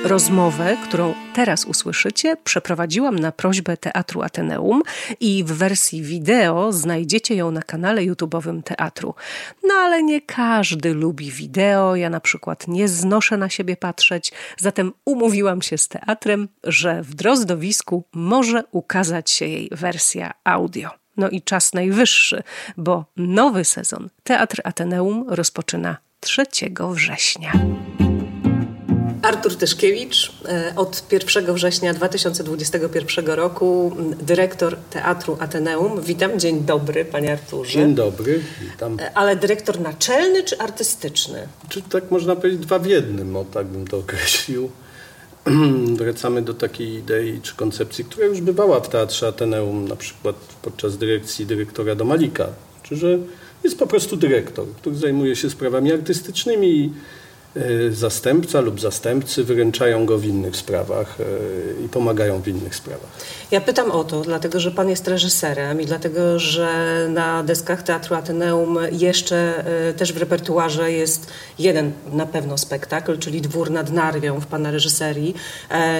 [0.09, 4.81] Rozmowę, którą teraz usłyszycie, przeprowadziłam na prośbę Teatru Ateneum
[5.19, 9.15] i w wersji wideo znajdziecie ją na kanale YouTube'owym Teatru.
[9.63, 14.93] No ale nie każdy lubi wideo, ja na przykład nie znoszę na siebie patrzeć, zatem
[15.05, 20.89] umówiłam się z teatrem, że w Drozdowisku może ukazać się jej wersja audio.
[21.17, 22.43] No i czas najwyższy,
[22.77, 26.43] bo nowy sezon Teatr Ateneum rozpoczyna 3
[26.93, 27.51] września.
[29.21, 36.01] Artur Tyszkiewicz, e, od 1 września 2021 roku dyrektor Teatru Ateneum.
[36.01, 37.71] Witam, dzień dobry panie Arturze.
[37.71, 38.99] Dzień dobry, witam.
[38.99, 41.47] E, ale dyrektor naczelny czy artystyczny?
[41.69, 44.69] Czy tak można powiedzieć dwa w jednym, o tak bym to określił.
[45.99, 50.97] Wracamy do takiej idei czy koncepcji, która już bywała w Teatrze Ateneum, na przykład podczas
[50.97, 52.47] dyrekcji dyrektora Domalika,
[52.83, 53.17] czy że
[53.63, 56.91] jest po prostu dyrektor, który zajmuje się sprawami artystycznymi i
[57.91, 63.09] zastępca lub zastępcy wyręczają go w innych sprawach e, i pomagają w innych sprawach.
[63.51, 66.69] Ja pytam o to, dlatego że pan jest reżyserem i dlatego, że
[67.09, 71.27] na deskach Teatru Ateneum jeszcze e, też w repertuarze jest
[71.59, 75.35] jeden na pewno spektakl, czyli Dwór nad Narwią w pana reżyserii.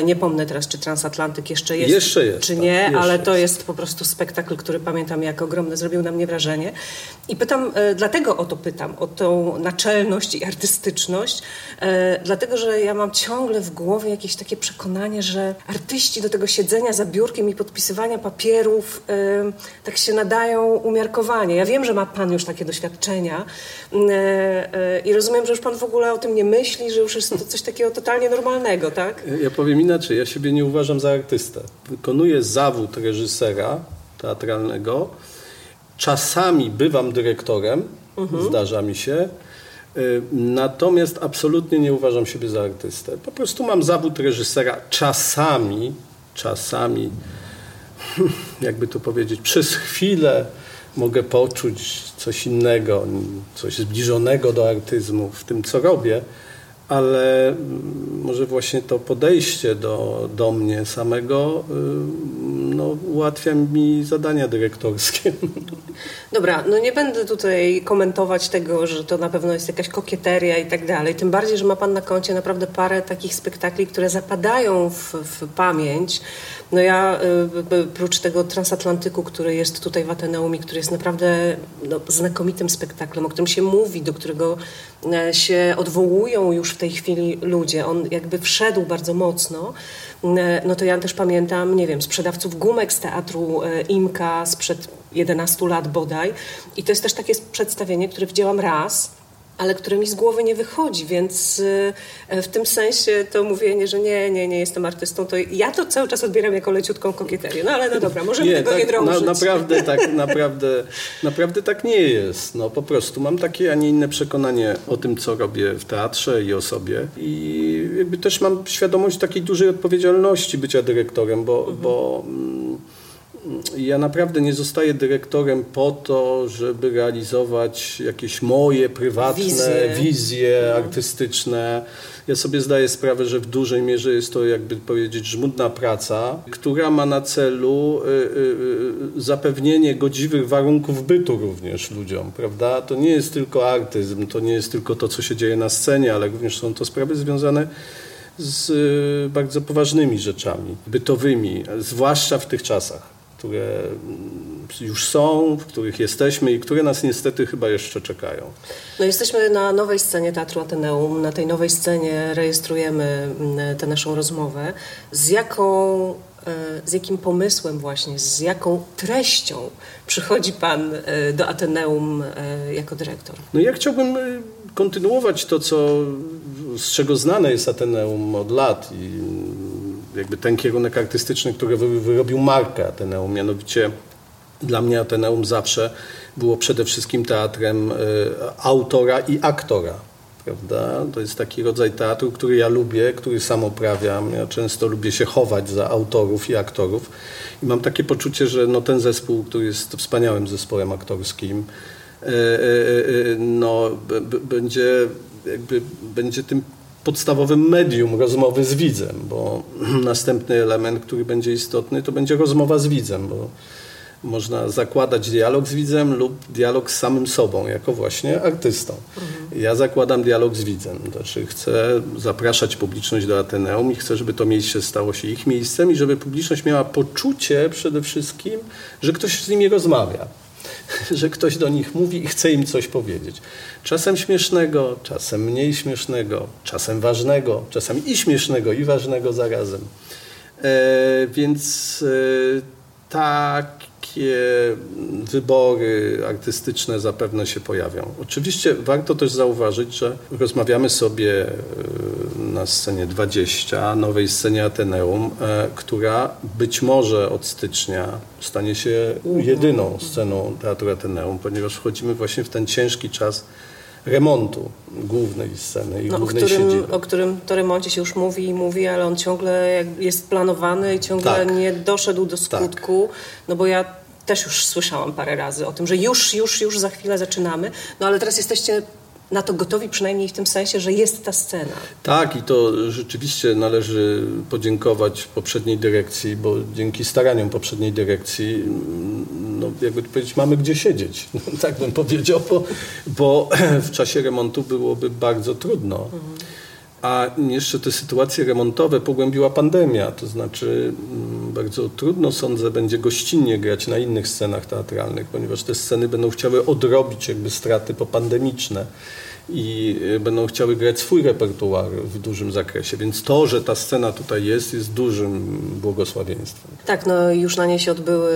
[0.04, 3.42] Nie pomnę teraz, czy Transatlantyk jeszcze jest, jeszcze jest czy nie, tak, ale to jest.
[3.42, 6.72] jest po prostu spektakl, który pamiętam jak ogromny, zrobił na mnie wrażenie.
[7.30, 11.39] I pytam, dlatego o to pytam, o tą naczelność i artystyczność,
[11.82, 16.48] e, dlatego że ja mam ciągle w głowie jakieś takie przekonanie, że artyści do tego
[16.48, 19.52] siedzenia za biurkiem i podpisywania papierów e,
[19.84, 21.56] tak się nadają umiarkowanie.
[21.56, 23.46] Ja wiem, że ma Pan już takie doświadczenia
[23.94, 27.16] e, e, i rozumiem, że już Pan w ogóle o tym nie myśli, że już
[27.16, 29.24] jest to coś takiego totalnie normalnego, tak?
[29.42, 31.62] Ja powiem inaczej, ja siebie nie uważam za artystę.
[31.90, 33.80] Wykonuję zawód reżysera
[34.18, 35.10] teatralnego.
[35.98, 37.84] Czasami bywam dyrektorem,
[38.18, 38.44] mhm.
[38.44, 39.30] zdarza mi się,
[40.32, 43.18] natomiast absolutnie nie uważam siebie za artystę.
[43.18, 44.78] Po prostu mam zawód reżysera.
[44.90, 45.94] Czasami,
[46.34, 47.10] czasami,
[48.62, 50.46] jakby to powiedzieć, przez chwilę
[50.98, 53.08] mogę poczuć coś innego,
[53.56, 56.22] coś zbliżonego do artyzmu w tym, co robię,
[56.90, 61.74] ale mm, może właśnie to podejście do, do mnie samego y,
[62.76, 65.34] no, ułatwia mi zadania dyrektorskie.
[66.32, 70.66] Dobra, no nie będę tutaj komentować tego, że to na pewno jest jakaś kokieteria i
[70.66, 71.16] tak dalej.
[71.16, 75.48] Tym bardziej, że ma Pan na koncie naprawdę parę takich spektakli, które zapadają w, w
[75.48, 76.22] pamięć.
[76.72, 77.20] No ja
[77.72, 81.58] y, prócz tego transatlantyku, który jest tutaj w Ateneum i który jest naprawdę
[81.90, 84.58] no, znakomitym spektaklem, o którym się mówi, do którego
[85.14, 87.86] e, się odwołują już w tej chwili ludzie.
[87.86, 89.74] On jakby wszedł bardzo mocno.
[90.24, 94.88] E, no to ja też pamiętam, nie wiem, sprzedawców gumek z teatru e, Imka sprzed
[95.12, 96.34] 11 lat bodaj.
[96.78, 99.19] I to jest też takie przedstawienie, które widziałam raz
[99.60, 101.62] ale które mi z głowy nie wychodzi, więc
[102.30, 105.86] e, w tym sensie to mówienie, że nie, nie, nie jestem artystą, to ja to
[105.86, 107.64] cały czas odbieram jako leciutką kokieterię.
[107.64, 109.22] No ale no dobra, możemy nie, tego tak, nie drążyć.
[109.22, 110.84] Na, naprawdę tak, naprawdę,
[111.24, 112.56] naprawdę tak nie jest.
[112.56, 116.44] No po prostu mam takie, a nie inne przekonanie o tym, co robię w teatrze
[116.44, 121.78] i o sobie i jakby też mam świadomość takiej dużej odpowiedzialności bycia dyrektorem, bo, mhm.
[121.78, 122.69] bo mm,
[123.78, 130.76] ja naprawdę nie zostaję dyrektorem po to, żeby realizować jakieś moje prywatne wizje, wizje no.
[130.76, 131.86] artystyczne.
[132.28, 136.90] Ja sobie zdaję sprawę, że w dużej mierze jest to, jakby powiedzieć, żmudna praca, która
[136.90, 142.82] ma na celu y, y, y, zapewnienie godziwych warunków bytu również ludziom, prawda?
[142.82, 146.14] To nie jest tylko artyzm, to nie jest tylko to, co się dzieje na scenie,
[146.14, 147.68] ale również są to sprawy związane
[148.38, 148.72] z
[149.32, 156.52] bardzo poważnymi rzeczami, bytowymi, zwłaszcza w tych czasach, które mm, już są, w których jesteśmy
[156.52, 158.44] i które nas niestety chyba jeszcze czekają.
[159.00, 161.22] No jesteśmy na nowej scenie Teatru Ateneum.
[161.22, 164.74] Na tej nowej scenie rejestrujemy mm, tę naszą rozmowę.
[165.12, 166.54] Z jaką e,
[166.86, 169.70] z jakim pomysłem właśnie, z jaką treścią
[170.08, 173.36] przychodzi Pan e, do Ateneum e, jako dyrektor?
[173.54, 174.18] No ja chciałbym
[174.74, 175.78] kontynuować to, co,
[176.78, 179.22] z czego znane jest Ateneum od lat i
[180.16, 183.92] jakby ten kierunek artystyczny, który wyrobił markę Ateneum, mianowicie
[184.62, 185.90] dla mnie Ateneum zawsze
[186.38, 187.96] było przede wszystkim teatrem e,
[188.58, 189.94] autora i aktora.
[190.46, 191.06] Prawda?
[191.14, 194.34] To jest taki rodzaj teatru, który ja lubię, który sam uprawiam.
[194.34, 197.10] Ja często lubię się chować za autorów i aktorów.
[197.64, 201.64] I mam takie poczucie, że no ten zespół, który jest wspaniałym zespołem aktorskim,
[202.24, 202.32] e, e,
[203.38, 203.90] no,
[204.44, 205.08] będzie,
[205.46, 206.62] jakby, będzie tym
[207.10, 209.64] podstawowym medium rozmowy z widzem, bo
[210.12, 213.50] następny element, który będzie istotny, to będzie rozmowa z widzem, bo
[214.24, 218.94] można zakładać dialog z widzem lub dialog z samym sobą, jako właśnie artystą.
[219.18, 219.62] Mhm.
[219.62, 224.46] Ja zakładam dialog z widzem, znaczy chcę zapraszać publiczność do Ateneum i chcę, żeby to
[224.46, 228.60] miejsce stało się ich miejscem i żeby publiczność miała poczucie przede wszystkim,
[229.02, 230.28] że ktoś z nimi rozmawia
[231.12, 233.42] że ktoś do nich mówi i chce im coś powiedzieć.
[233.84, 239.82] Czasem śmiesznego, czasem mniej śmiesznego, czasem ważnego, czasem i śmiesznego, i ważnego zarazem.
[240.62, 242.04] E, więc
[242.58, 242.62] e,
[244.10, 244.36] takie
[245.32, 248.14] wybory artystyczne zapewne się pojawią.
[248.22, 251.54] Oczywiście warto też zauważyć, że rozmawiamy sobie e,
[252.40, 258.08] na scenie 20, nowej scenie Ateneum, e, która być może od stycznia
[258.40, 263.46] stanie się jedyną sceną Teatru Ateneum, ponieważ wchodzimy właśnie w ten ciężki czas
[264.06, 266.94] remontu głównej sceny i no, głównej o którym, siedziby.
[266.94, 271.00] O którym to remoncie się już mówi i mówi, ale on ciągle jest planowany i
[271.00, 271.56] ciągle tak.
[271.56, 273.08] nie doszedł do skutku.
[273.08, 273.18] Tak.
[273.48, 273.86] No bo ja
[274.26, 277.72] też już słyszałam parę razy o tym, że już, już, już za chwilę zaczynamy.
[278.00, 278.82] No ale teraz jesteście
[279.32, 281.72] na to gotowi, przynajmniej w tym sensie, że jest ta scena.
[282.04, 288.64] Tak, i to rzeczywiście należy podziękować poprzedniej dyrekcji, bo dzięki staraniom poprzedniej dyrekcji,
[289.60, 291.30] no jakby powiedzieć, mamy gdzie siedzieć.
[291.62, 292.64] tak bym powiedział, bo,
[293.08, 293.50] bo
[293.88, 296.04] w czasie remontu byłoby bardzo trudno.
[296.04, 296.22] Mhm.
[297.02, 303.60] A jeszcze te sytuacje remontowe pogłębiła pandemia, to znaczy mm, bardzo trudno sądzę będzie gościnnie
[303.60, 308.86] grać na innych scenach teatralnych, ponieważ te sceny będą chciały odrobić jakby straty popandemiczne
[309.50, 312.98] i y, będą chciały grać swój repertuar w dużym zakresie.
[312.98, 316.72] Więc to, że ta scena tutaj jest, jest dużym błogosławieństwem.
[316.86, 318.32] Tak, no już na niej się odbyły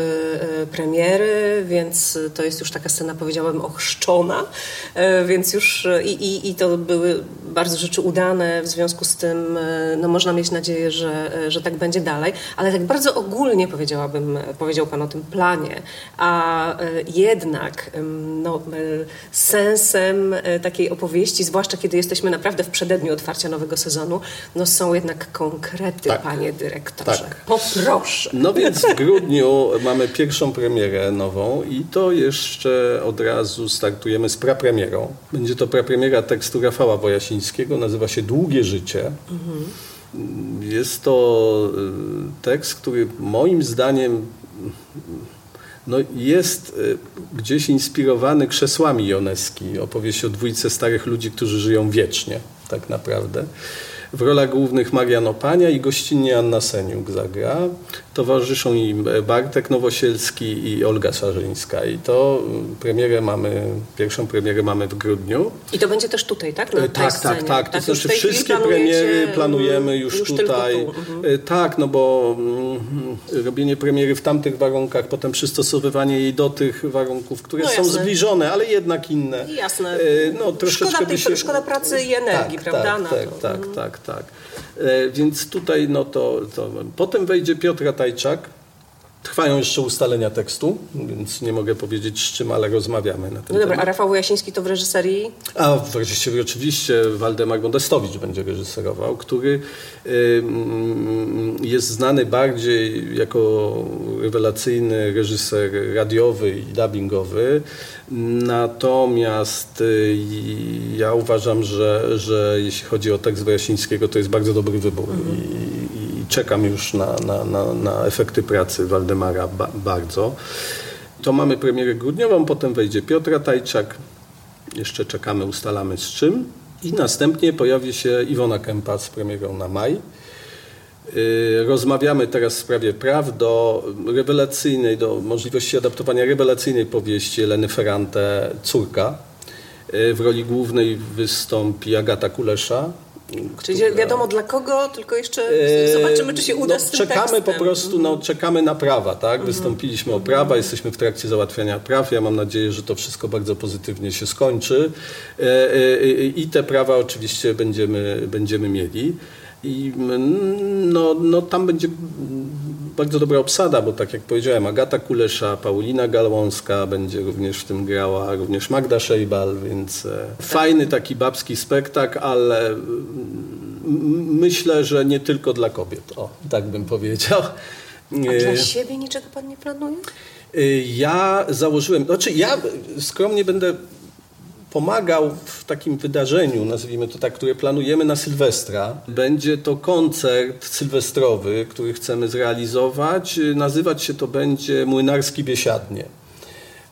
[0.64, 6.50] y, premiery, więc to jest już taka scena, powiedziałabym, ochrzczona, y, więc już i, i,
[6.50, 9.58] i to były bardzo rzeczy udane, w związku z tym
[9.98, 14.88] no, można mieć nadzieję, że, że tak będzie dalej, ale tak bardzo ogólnie powiedziałabym, powiedział
[14.88, 15.82] Pan o tym planie,
[16.18, 16.78] a
[17.16, 17.92] jednak
[18.44, 18.62] no,
[19.32, 24.22] sensem takiej opowieści opowieści, zwłaszcza kiedy jesteśmy naprawdę w przededniu otwarcia nowego sezonu,
[24.56, 26.22] no są jednak konkrety, tak.
[26.22, 27.12] panie dyrektorze.
[27.18, 27.46] Tak.
[27.46, 28.30] Poproszę.
[28.34, 34.38] No więc w grudniu mamy pierwszą premierę nową i to jeszcze od razu startujemy z
[34.38, 35.14] prapremierą.
[35.34, 39.12] Będzie to prapremiera tekstu Rafała Wojasińskiego, nazywa się Długie Życie.
[39.32, 39.66] Mhm.
[40.62, 44.26] Jest to y, tekst, który moim zdaniem
[45.88, 46.98] no jest y,
[47.38, 53.44] gdzieś inspirowany krzesłami Joneski, opowieść o dwójce starych ludzi, którzy żyją wiecznie tak naprawdę.
[54.14, 57.58] W rolach głównych Marian Opania i gościnnie Anna Seniuk zagra.
[58.14, 61.86] Towarzyszą im Bartek Nowosielski i Olga Szarzyńska.
[61.86, 62.44] I to
[62.80, 63.64] premierę mamy,
[63.98, 65.52] pierwszą premierę mamy w grudniu.
[65.74, 66.74] I to będzie też tutaj, tak?
[66.74, 67.66] Na tak, tak, tak, tak.
[67.66, 70.86] To tak, znaczy wszystkie premiery planujemy już, już tutaj.
[70.86, 71.26] Mhm.
[71.26, 76.92] E, tak, no bo mm, robienie premiery w tamtych warunkach, potem przystosowywanie jej do tych
[76.92, 79.46] warunków, które no są zbliżone, ale jednak inne.
[79.56, 79.98] Jasne.
[80.00, 80.00] E,
[80.40, 81.38] no, troszeczkę szkoda, tej, się...
[81.38, 83.10] szkoda pracy i energii, tak, prawda?
[83.10, 83.74] Tak, tak, tak, mhm.
[83.76, 84.26] tak, tak.
[84.78, 86.70] E, więc tutaj no to, to...
[86.96, 88.50] Potem wejdzie Piotr Tajczak.
[89.24, 93.60] Trwają jeszcze ustalenia tekstu, więc nie mogę powiedzieć z czym, ale rozmawiamy na ten no
[93.60, 93.80] dobra, temat.
[93.80, 95.32] a Rafał Jasiński to w reżyserii?
[95.56, 99.62] A w reżyserii oczywiście Waldemar Modestowicz będzie reżyserował, który
[100.06, 100.44] y,
[101.62, 103.74] jest znany bardziej jako
[104.22, 107.62] rewelacyjny reżyser radiowy i dubbingowy.
[108.12, 110.18] Natomiast y,
[110.98, 115.10] ja uważam, że, że jeśli chodzi o tekst Jasińskiego, to jest bardzo dobry wybór.
[115.10, 115.83] Mhm.
[116.34, 120.36] Czekam już na, na, na, na efekty pracy Waldemara ba, bardzo.
[121.22, 123.96] To mamy premierę grudniową, potem wejdzie Piotra Tajczak.
[124.76, 126.46] Jeszcze czekamy, ustalamy z czym.
[126.84, 129.98] I następnie pojawi się Iwona Kępa z premierą na maj.
[131.16, 138.56] Y, rozmawiamy teraz w sprawie praw do rewelacyjnej, do możliwości adaptowania rewelacyjnej powieści Eleny Ferrante
[138.64, 139.18] Córka.
[139.94, 142.90] Y, w roli głównej wystąpi Agata Kulesza.
[143.64, 143.96] Czyli która...
[143.96, 147.44] wiadomo dla kogo, tylko jeszcze y, zobaczymy, czy się uda no, z tym Czekamy tekstem.
[147.44, 149.40] po prostu, no, czekamy na prawa, tak?
[149.40, 149.46] Mhm.
[149.46, 152.12] Wystąpiliśmy o prawa, jesteśmy w trakcie załatwiania praw.
[152.12, 154.92] Ja mam nadzieję, że to wszystko bardzo pozytywnie się skończy
[156.36, 159.16] i te prawa oczywiście będziemy, będziemy mieli.
[159.64, 159.94] I
[160.86, 161.88] no, no tam będzie
[162.98, 167.86] bardzo dobra obsada, bo tak jak powiedziałem, Agata Kulesza, Paulina Galłąska będzie również w tym
[167.86, 172.76] grała, również Magda Szejbal, więc e, fajny taki babski spektakl, ale
[174.40, 176.14] myślę, że nie tylko dla kobiet.
[176.16, 177.42] O, tak bym powiedział.
[178.12, 179.98] A dla e, siebie niczego pan nie planuje?
[180.56, 182.58] E, ja założyłem, znaczy ja
[183.00, 183.74] skromnie będę
[184.74, 188.98] pomagał w takim wydarzeniu, nazwijmy to tak, które planujemy na Sylwestra.
[189.08, 193.40] Będzie to koncert sylwestrowy, który chcemy zrealizować.
[193.56, 196.06] Nazywać się to będzie Młynarski Biesiadnie.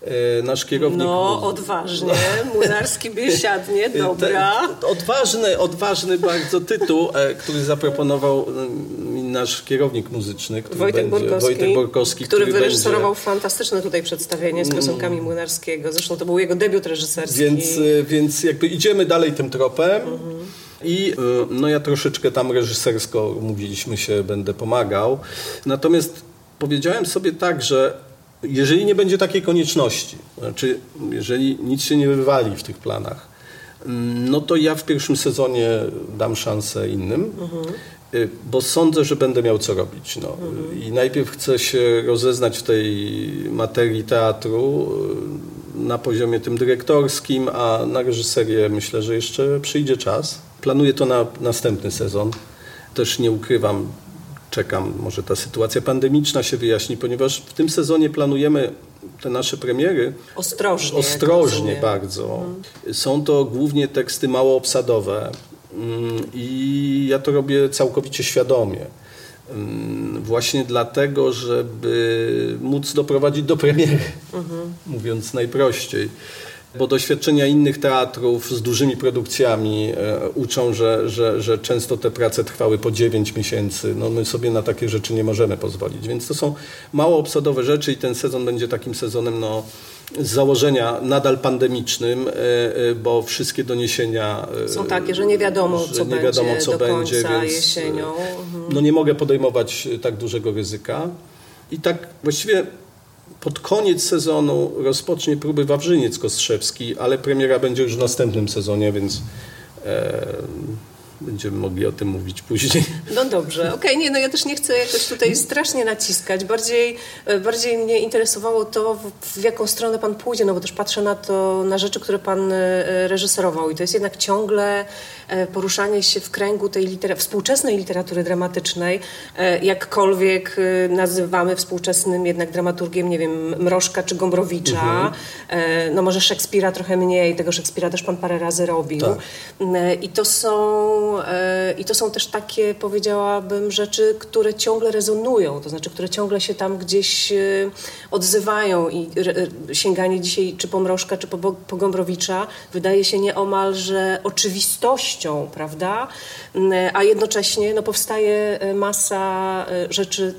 [0.01, 0.99] E, nasz kierownik...
[0.99, 2.13] No, odważnie,
[2.53, 4.69] Młynarski Biesiadnie, dobra.
[4.87, 8.45] odważny, odważny bardzo tytuł, e, który zaproponował
[9.13, 13.21] nasz kierownik muzyczny, który Wojtek, będzie, Borkowski, Wojtek Borkowski, który, który wyreżyserował będzie...
[13.21, 14.79] fantastyczne tutaj przedstawienie z mm.
[14.79, 15.93] piosenkami Młynarskiego.
[15.93, 17.39] Zresztą to był jego debiut reżyserski.
[17.39, 20.01] Więc, e, więc jakby idziemy dalej tym tropem.
[20.01, 20.21] Mhm.
[20.83, 21.13] I
[21.49, 25.19] no ja troszeczkę tam reżysersko mówiliśmy się, będę pomagał.
[25.65, 26.21] Natomiast
[26.59, 28.10] powiedziałem sobie tak, że
[28.43, 30.79] jeżeli nie będzie takiej konieczności, znaczy
[31.11, 33.31] jeżeli nic się nie wywali w tych planach,
[34.29, 35.69] no to ja w pierwszym sezonie
[36.17, 37.65] dam szansę innym, mhm.
[38.51, 40.17] bo sądzę, że będę miał co robić.
[40.17, 40.29] No.
[40.29, 40.83] Mhm.
[40.83, 43.17] I najpierw chcę się rozeznać w tej
[43.51, 44.89] materii teatru
[45.75, 50.41] y, na poziomie tym dyrektorskim, a na reżyserię myślę, że jeszcze przyjdzie czas.
[50.61, 52.31] Planuję to na następny sezon.
[52.93, 53.87] Też nie ukrywam,
[54.51, 58.71] czekam, może ta sytuacja pandemiczna się wyjaśni, ponieważ w tym sezonie planujemy
[59.21, 62.35] te nasze premiery ostrożnie, ostrożnie bardzo.
[62.35, 62.93] Mhm.
[62.93, 65.31] Są to głównie teksty mało obsadowe
[65.73, 68.85] mm, i ja to robię całkowicie świadomie.
[69.51, 73.99] Mm, właśnie dlatego, żeby móc doprowadzić do premiery,
[74.33, 74.73] mhm.
[74.85, 76.09] mówiąc najprościej
[76.75, 82.43] bo doświadczenia innych teatrów z dużymi produkcjami e, uczą, że, że, że często te prace
[82.43, 83.95] trwały po 9 miesięcy.
[83.95, 86.55] No my sobie na takie rzeczy nie możemy pozwolić, więc to są
[86.93, 89.63] mało obsadowe rzeczy i ten sezon będzie takim sezonem no,
[90.19, 96.05] z założenia nadal pandemicznym, e, e, bo wszystkie doniesienia są takie, że nie wiadomo, co
[96.05, 98.15] nie wiadomo, będzie co do będzie, końca więc jesienią.
[98.15, 98.73] Mhm.
[98.73, 101.07] No nie mogę podejmować tak dużego ryzyka.
[101.71, 102.65] I tak właściwie
[103.41, 109.21] pod koniec sezonu rozpocznie próby Wawrzyniec Kostrzewski, ale premiera będzie już w następnym sezonie, więc
[109.85, 110.25] e,
[111.21, 112.85] będziemy mogli o tym mówić później.
[113.15, 116.45] No dobrze, okej, okay, nie, no ja też nie chcę jakoś tutaj strasznie naciskać.
[116.45, 121.01] Bardziej, e, bardziej mnie interesowało to, w, jaką stronę pan pójdzie, no bo też patrzę
[121.01, 124.85] na to, na rzeczy, które pan e, reżyserował i to jest jednak ciągle
[125.53, 128.99] poruszanie się w kręgu tej litera współczesnej literatury dramatycznej,
[129.61, 130.57] jakkolwiek
[130.89, 135.13] nazywamy współczesnym jednak dramaturgiem, nie wiem, Mrożka czy Gombrowicza,
[135.49, 135.95] mhm.
[135.95, 139.01] no może Szekspira trochę mniej, tego Szekspira też pan parę razy robił.
[139.01, 139.17] Tak.
[140.01, 140.51] I to są
[141.31, 146.41] E, i to są też takie, powiedziałabym, rzeczy, które ciągle rezonują, to znaczy, które ciągle
[146.41, 147.35] się tam gdzieś e,
[148.11, 149.09] odzywają i
[149.73, 155.20] sięganie dzisiaj czy po Mrożka, czy po, po Gombrowicza wydaje się nieomalże oczywistością,
[155.51, 156.07] prawda?
[156.55, 160.33] Mm, a jednocześnie no, powstaje e, masa rzeczy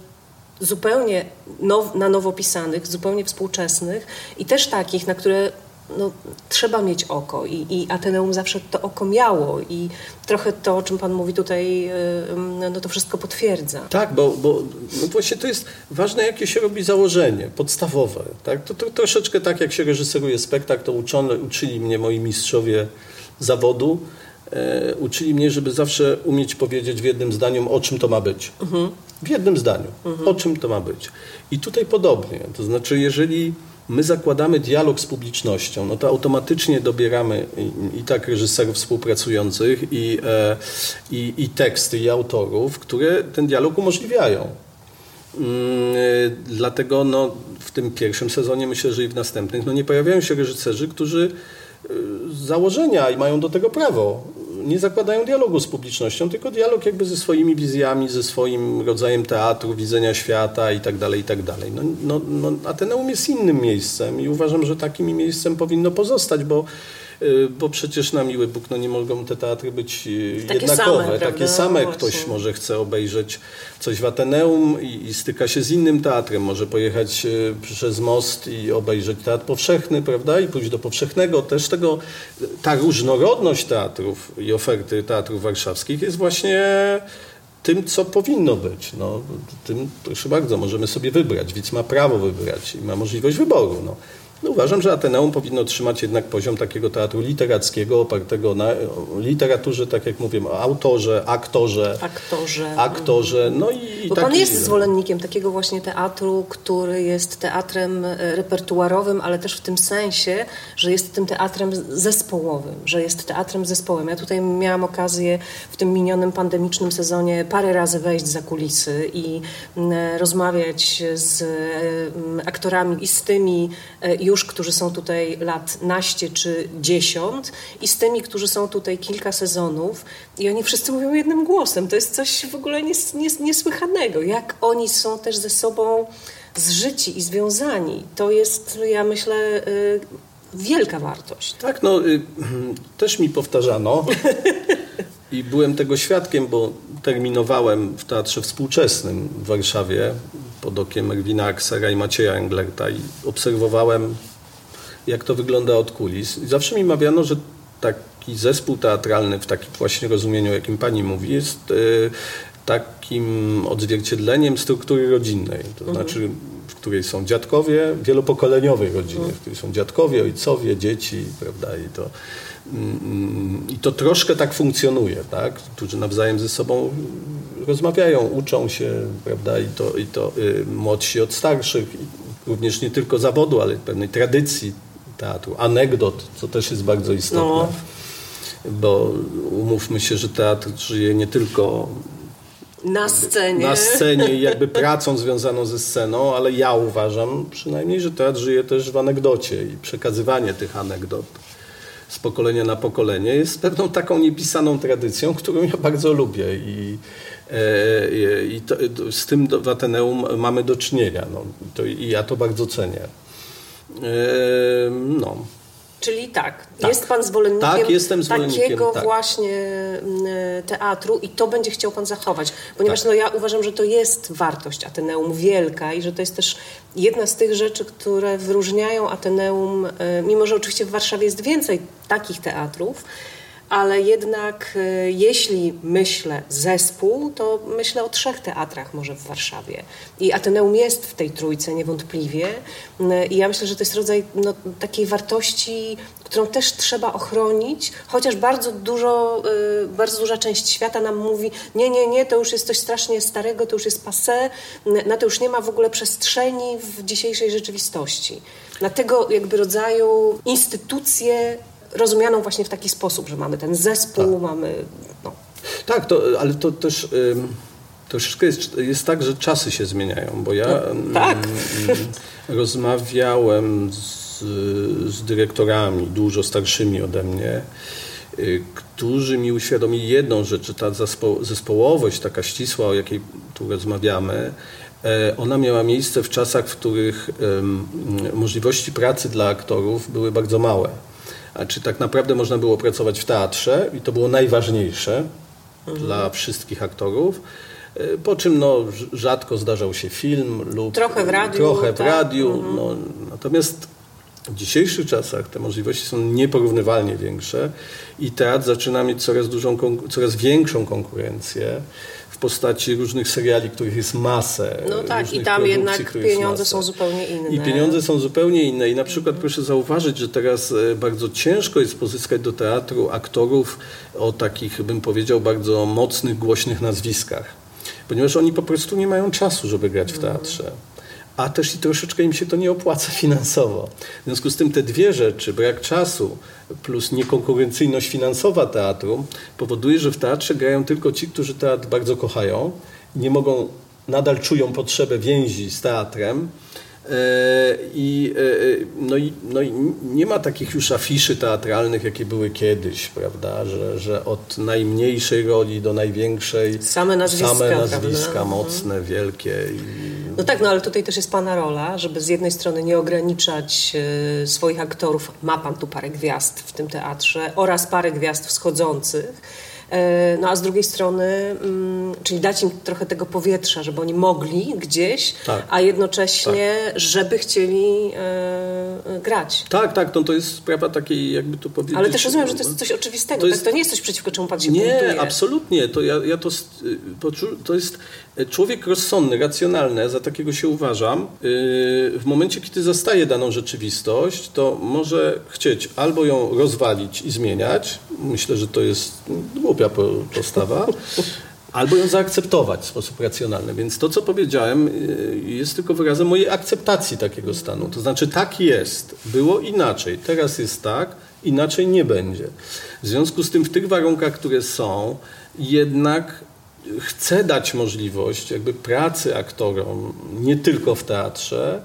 [0.60, 1.24] zupełnie
[1.60, 4.06] now, na nowo pisanych, zupełnie współczesnych
[4.38, 5.52] i też takich, na które
[5.98, 6.10] no,
[6.48, 9.88] trzeba mieć oko i, i Ateneum zawsze to oko miało i
[10.26, 11.90] trochę to, o czym Pan mówi tutaj,
[12.72, 13.80] no to wszystko potwierdza.
[13.80, 14.62] Tak, bo, bo
[15.02, 18.24] no właśnie to jest ważne, jakie się robi założenie podstawowe.
[18.44, 18.64] Tak?
[18.64, 22.86] To, to troszeczkę tak, jak się reżyseruje spektakl, to uczone, uczyli mnie moi mistrzowie
[23.40, 24.21] zawodu, e,
[24.98, 28.52] uczyli mnie, żeby zawsze umieć powiedzieć w jednym zdaniu, o czym to ma być.
[28.62, 28.90] Mhm.
[29.22, 30.28] W jednym zdaniu, mhm.
[30.28, 31.10] o czym to ma być.
[31.50, 33.52] I tutaj podobnie, to znaczy jeżeli
[33.88, 40.18] my zakładamy dialog z publicznością, no to automatycznie dobieramy i, i tak reżyserów współpracujących i,
[40.24, 40.56] e,
[41.10, 44.48] i, i teksty i autorów, które ten dialog umożliwiają.
[45.38, 45.48] Mm,
[45.96, 50.20] e, dlatego no, w tym pierwszym sezonie, myślę, że i w następnych, no, nie pojawiają
[50.20, 51.32] się reżyserzy, którzy
[51.84, 51.88] e,
[52.32, 54.24] z założenia i mają do tego prawo
[54.64, 59.74] nie zakładają dialogu z publicznością, tylko dialog jakby ze swoimi wizjami, ze swoim rodzajem teatru,
[59.74, 61.38] widzenia świata i tak dalej, i tak.
[61.74, 66.64] No, no, no, Ateneum jest innym miejscem i uważam, że takim miejscem powinno pozostać, bo
[67.58, 71.04] bo przecież na miły Bóg no nie mogą te teatry być y, Takie jednakowe.
[71.04, 72.32] same, Takie same No ktoś właśnie.
[72.32, 73.40] może chce obejrzeć
[73.80, 78.46] coś w Ateneum i, i styka się z innym teatrem, może pojechać y, przez most
[78.46, 81.42] i obejrzeć teatr powszechny, prawda, i pójść do powszechnego.
[81.42, 81.98] Też tego,
[82.62, 86.62] ta różnorodność teatrów i oferty teatrów warszawskich jest właśnie
[87.62, 88.92] tym, co powinno być.
[88.98, 89.20] No,
[89.64, 91.54] tym, proszę bardzo, możemy sobie wybrać.
[91.54, 93.82] Widz ma prawo wybrać i ma możliwość wyboru.
[93.84, 93.96] No.
[94.42, 98.68] No, uważam, że Ateneum powinno trzymać jednak poziom takiego teatru literackiego, opartego na
[99.18, 102.74] literaturze, tak jak mówię, o autorze, aktorze, Aktorze.
[102.76, 108.36] aktorze, no i, Bo pan taki- jest zwolennikiem takiego właśnie teatru, który jest teatrem e,
[108.36, 114.08] repertuarowym, ale też w tym sensie, że jest tym teatrem zespołowym, że jest teatrem zespołem.
[114.08, 115.38] Ja tutaj miałam okazję
[115.70, 119.40] w tym minionym pandemicznym sezonie parę razy wejść za kulisy i
[119.76, 121.42] mm, rozmawiać z
[122.16, 123.70] mm, aktorami i z tymi
[124.00, 128.98] e, już, którzy są tutaj lat naście czy dziesiąt i z tymi, którzy są tutaj
[128.98, 130.04] kilka sezonów
[130.38, 131.88] i oni wszyscy mówią jednym głosem.
[131.88, 134.22] To jest coś w ogóle nies, nies, niesłychanego.
[134.22, 136.06] Jak oni są też ze sobą
[136.56, 138.02] zżyci i związani.
[138.16, 140.00] To jest, ja myślę, y,
[140.54, 141.54] wielka wartość.
[141.54, 142.22] Tak, no y,
[143.02, 144.06] też mi powtarzano
[145.32, 146.72] i byłem tego świadkiem, bo
[147.02, 150.14] terminowałem w Teatrze Współczesnym w Warszawie
[150.62, 154.14] pod okiem Erwina Aksera i Macieja Englerta i obserwowałem,
[155.06, 156.38] jak to wygląda od kulis.
[156.38, 157.36] I zawsze mi mawiano, że
[157.80, 162.10] taki zespół teatralny w takim właśnie rozumieniu, jakim pani mówi, jest y,
[162.66, 165.64] takim odzwierciedleniem struktury rodzinnej.
[165.78, 166.51] To znaczy, w
[166.82, 172.10] której są dziadkowie, wielopokoleniowej rodziny, w której są dziadkowie, ojcowie, dzieci, prawda, i to,
[172.72, 176.90] mm, i to troszkę tak funkcjonuje, tak, którzy nawzajem ze sobą
[177.66, 178.92] rozmawiają, uczą się,
[179.24, 181.88] prawda, i to, i to y, młodsi od starszych,
[182.46, 184.72] również nie tylko zawodu, ale pewnej tradycji
[185.16, 187.42] teatru, anegdot, co też jest bardzo istotne.
[187.44, 187.72] No.
[188.64, 189.12] Bo
[189.50, 191.88] umówmy się, że teatr żyje nie tylko
[192.84, 193.66] Na scenie.
[193.66, 198.64] na scenie i jakby pracą związaną ze sceną, ale ja uważam przynajmniej, że teatr żyje
[198.64, 201.24] też w anegdocie i przekazywanie tych anegdot
[202.12, 206.98] z pokolenia na pokolenie jest pewną taką niepisaną tradycją, którą ja bardzo lubię i,
[207.50, 208.76] e, i to,
[209.12, 213.00] z tym w Ateneum mamy do czynienia no, to, i ja to bardzo cenię.
[214.02, 215.36] E, no.
[216.02, 216.88] Czyli tak, Tak.
[216.88, 219.04] jest pan zwolennikiem, Tak, jestem zwolennikiem, takiego tak.
[219.04, 219.52] właśnie
[220.02, 222.52] mm, teatru i to będzie chciał pan zachować.
[222.78, 226.56] Ponieważ no, ja uważam, że to jest wartość Ateneum wielka i że to jest też
[226.96, 231.80] jedna z tych rzeczy, które wyróżniają Ateneum, e, mimo że oczywiście w Warszawie jest więcej
[232.08, 233.04] takich teatrów,
[233.72, 239.82] ale jednak e, jeśli myślę zespół, to myślę o trzech teatrach może w Warszawie.
[240.20, 242.48] I Ateneum jest w tej trójce niewątpliwie.
[243.00, 247.92] E, I ja myślę, że to jest rodzaj no, takiej wartości, którą też trzeba ochronić,
[248.06, 249.42] chociaż bardzo dużo,
[249.82, 253.20] e, bardzo duża część świata nam mówi, nie, nie, nie, to już jest coś strasznie
[253.20, 254.50] starego, to już jest passé,
[255.06, 258.42] na to już nie ma w ogóle przestrzeni w dzisiejszej rzeczywistości.
[258.80, 261.58] Na tego jakby rodzaju instytucje
[261.94, 264.74] rozumianą właśnie w taki sposób, że mamy ten zespół, mamy.
[265.24, 265.32] No.
[265.86, 267.48] Tak, to, ale to też ym,
[268.08, 271.38] troszeczkę jest, jest tak, że czasy się zmieniają, bo ja ym, tak.
[272.48, 274.38] rozmawiałem z,
[275.14, 277.62] z dyrektorami dużo starszymi ode mnie,
[278.38, 283.20] y, którzy mi uświadomili jedną rzecz, że ta zespo, zespołowość taka ścisła, o jakiej
[283.54, 284.52] tu rozmawiamy,
[285.04, 287.30] e, ona miała miejsce w czasach, w których
[288.32, 290.88] możliwości pracy dla aktorów były bardzo małe.
[291.54, 295.24] A czy tak naprawdę można było pracować w teatrze i to było najważniejsze
[295.98, 297.40] dla wszystkich aktorów.
[297.94, 301.96] E, Po czym no, rz- rzadko zdarzał się film lub Trochę w radiu, Trochę w
[301.96, 302.06] tak.
[302.06, 302.96] radiu no,
[303.30, 303.88] natomiast
[304.48, 307.70] w dzisiejszych czasach te możliwości są nieporównywalnie większe
[308.18, 309.78] i teatr zaczyna mieć coraz, dużą,
[310.10, 311.80] coraz większą konkurencję
[312.42, 314.82] postaci różnych seriali, których jest masę.
[314.90, 317.48] No tak, i tam jednak pieniądze są zupełnie inne.
[317.48, 318.90] I pieniądze są zupełnie inne.
[318.90, 323.78] I na przykład proszę zauważyć, że teraz e, bardzo ciężko jest pozyskać do teatru aktorów
[324.18, 327.44] o takich, bym powiedział, bardzo mocnych, głośnych nazwiskach.
[328.08, 330.70] Ponieważ oni po prostu nie mają czasu, żeby grać w teatrze.
[331.36, 333.88] A też i troszeczkę im się to nie opłaca finansowo.
[334.22, 336.38] W związku z tym te dwie rzeczy, brak czasu
[336.82, 339.24] plus niekonkurencyjność finansowa teatru,
[339.58, 342.72] powoduje, że w teatrze grają tylko ci, którzy teatr bardzo kochają
[343.16, 343.68] nie mogą,
[344.08, 346.48] nadal czują potrzebę więzi z teatrem,
[347.94, 349.72] I, e, no, i, no i
[350.02, 355.80] nie ma takich już afiszy teatralnych, jakie były kiedyś, prawda, że, że od najmniejszej roli
[355.80, 358.44] do największej same nazwiska, same nazwiska prawda?
[358.44, 359.50] mocne, wielkie.
[359.50, 359.78] I...
[360.36, 363.92] No tak, no ale tutaj też jest Pana rola, żeby z jednej strony nie ograniczać
[364.42, 365.32] e, swoich aktorów.
[365.42, 369.71] Ma Pan tu parę gwiazd w tym teatrze oraz parę gwiazd wschodzących E,
[370.40, 374.74] no a z drugiej strony, mm, czyli dać im trochę tego powietrza, żeby oni mogli
[374.76, 375.62] gdzieś, tak.
[375.70, 377.00] a jednocześnie, tak.
[377.00, 379.64] żeby chcieli e, grać.
[379.68, 381.96] Tak, tak, no to jest sprawa takiej, jakby to powiedzieć...
[381.96, 383.70] Ale też rozumiem, że to jest coś oczywistego, to, jest, tak?
[383.70, 385.20] to nie jest coś przeciwko czemu pan się Nie, buntuje.
[385.20, 386.48] absolutnie, to ja, ja to,
[387.64, 387.98] to jest
[388.50, 391.26] człowiek rozsądny, racjonalny, za takiego się uważam, y,
[392.18, 398.56] w momencie, kiedy zastaje daną rzeczywistość, to może chcieć albo ją rozwalić i zmieniać, myślę,
[398.56, 399.12] że to jest
[399.56, 399.90] głupia
[400.34, 400.86] postawa,
[401.72, 403.74] albo ją zaakceptować w sposób racjonalny.
[403.74, 407.88] Więc to, co powiedziałem, y, jest tylko wyrazem mojej akceptacji takiego stanu.
[407.88, 412.48] To znaczy, tak jest, było inaczej, teraz jest tak, inaczej nie będzie.
[413.02, 415.16] W związku z tym, w tych warunkach, które są,
[415.58, 416.44] jednak
[417.00, 421.82] chcę dać możliwość jakby pracy aktorom nie tylko w teatrze,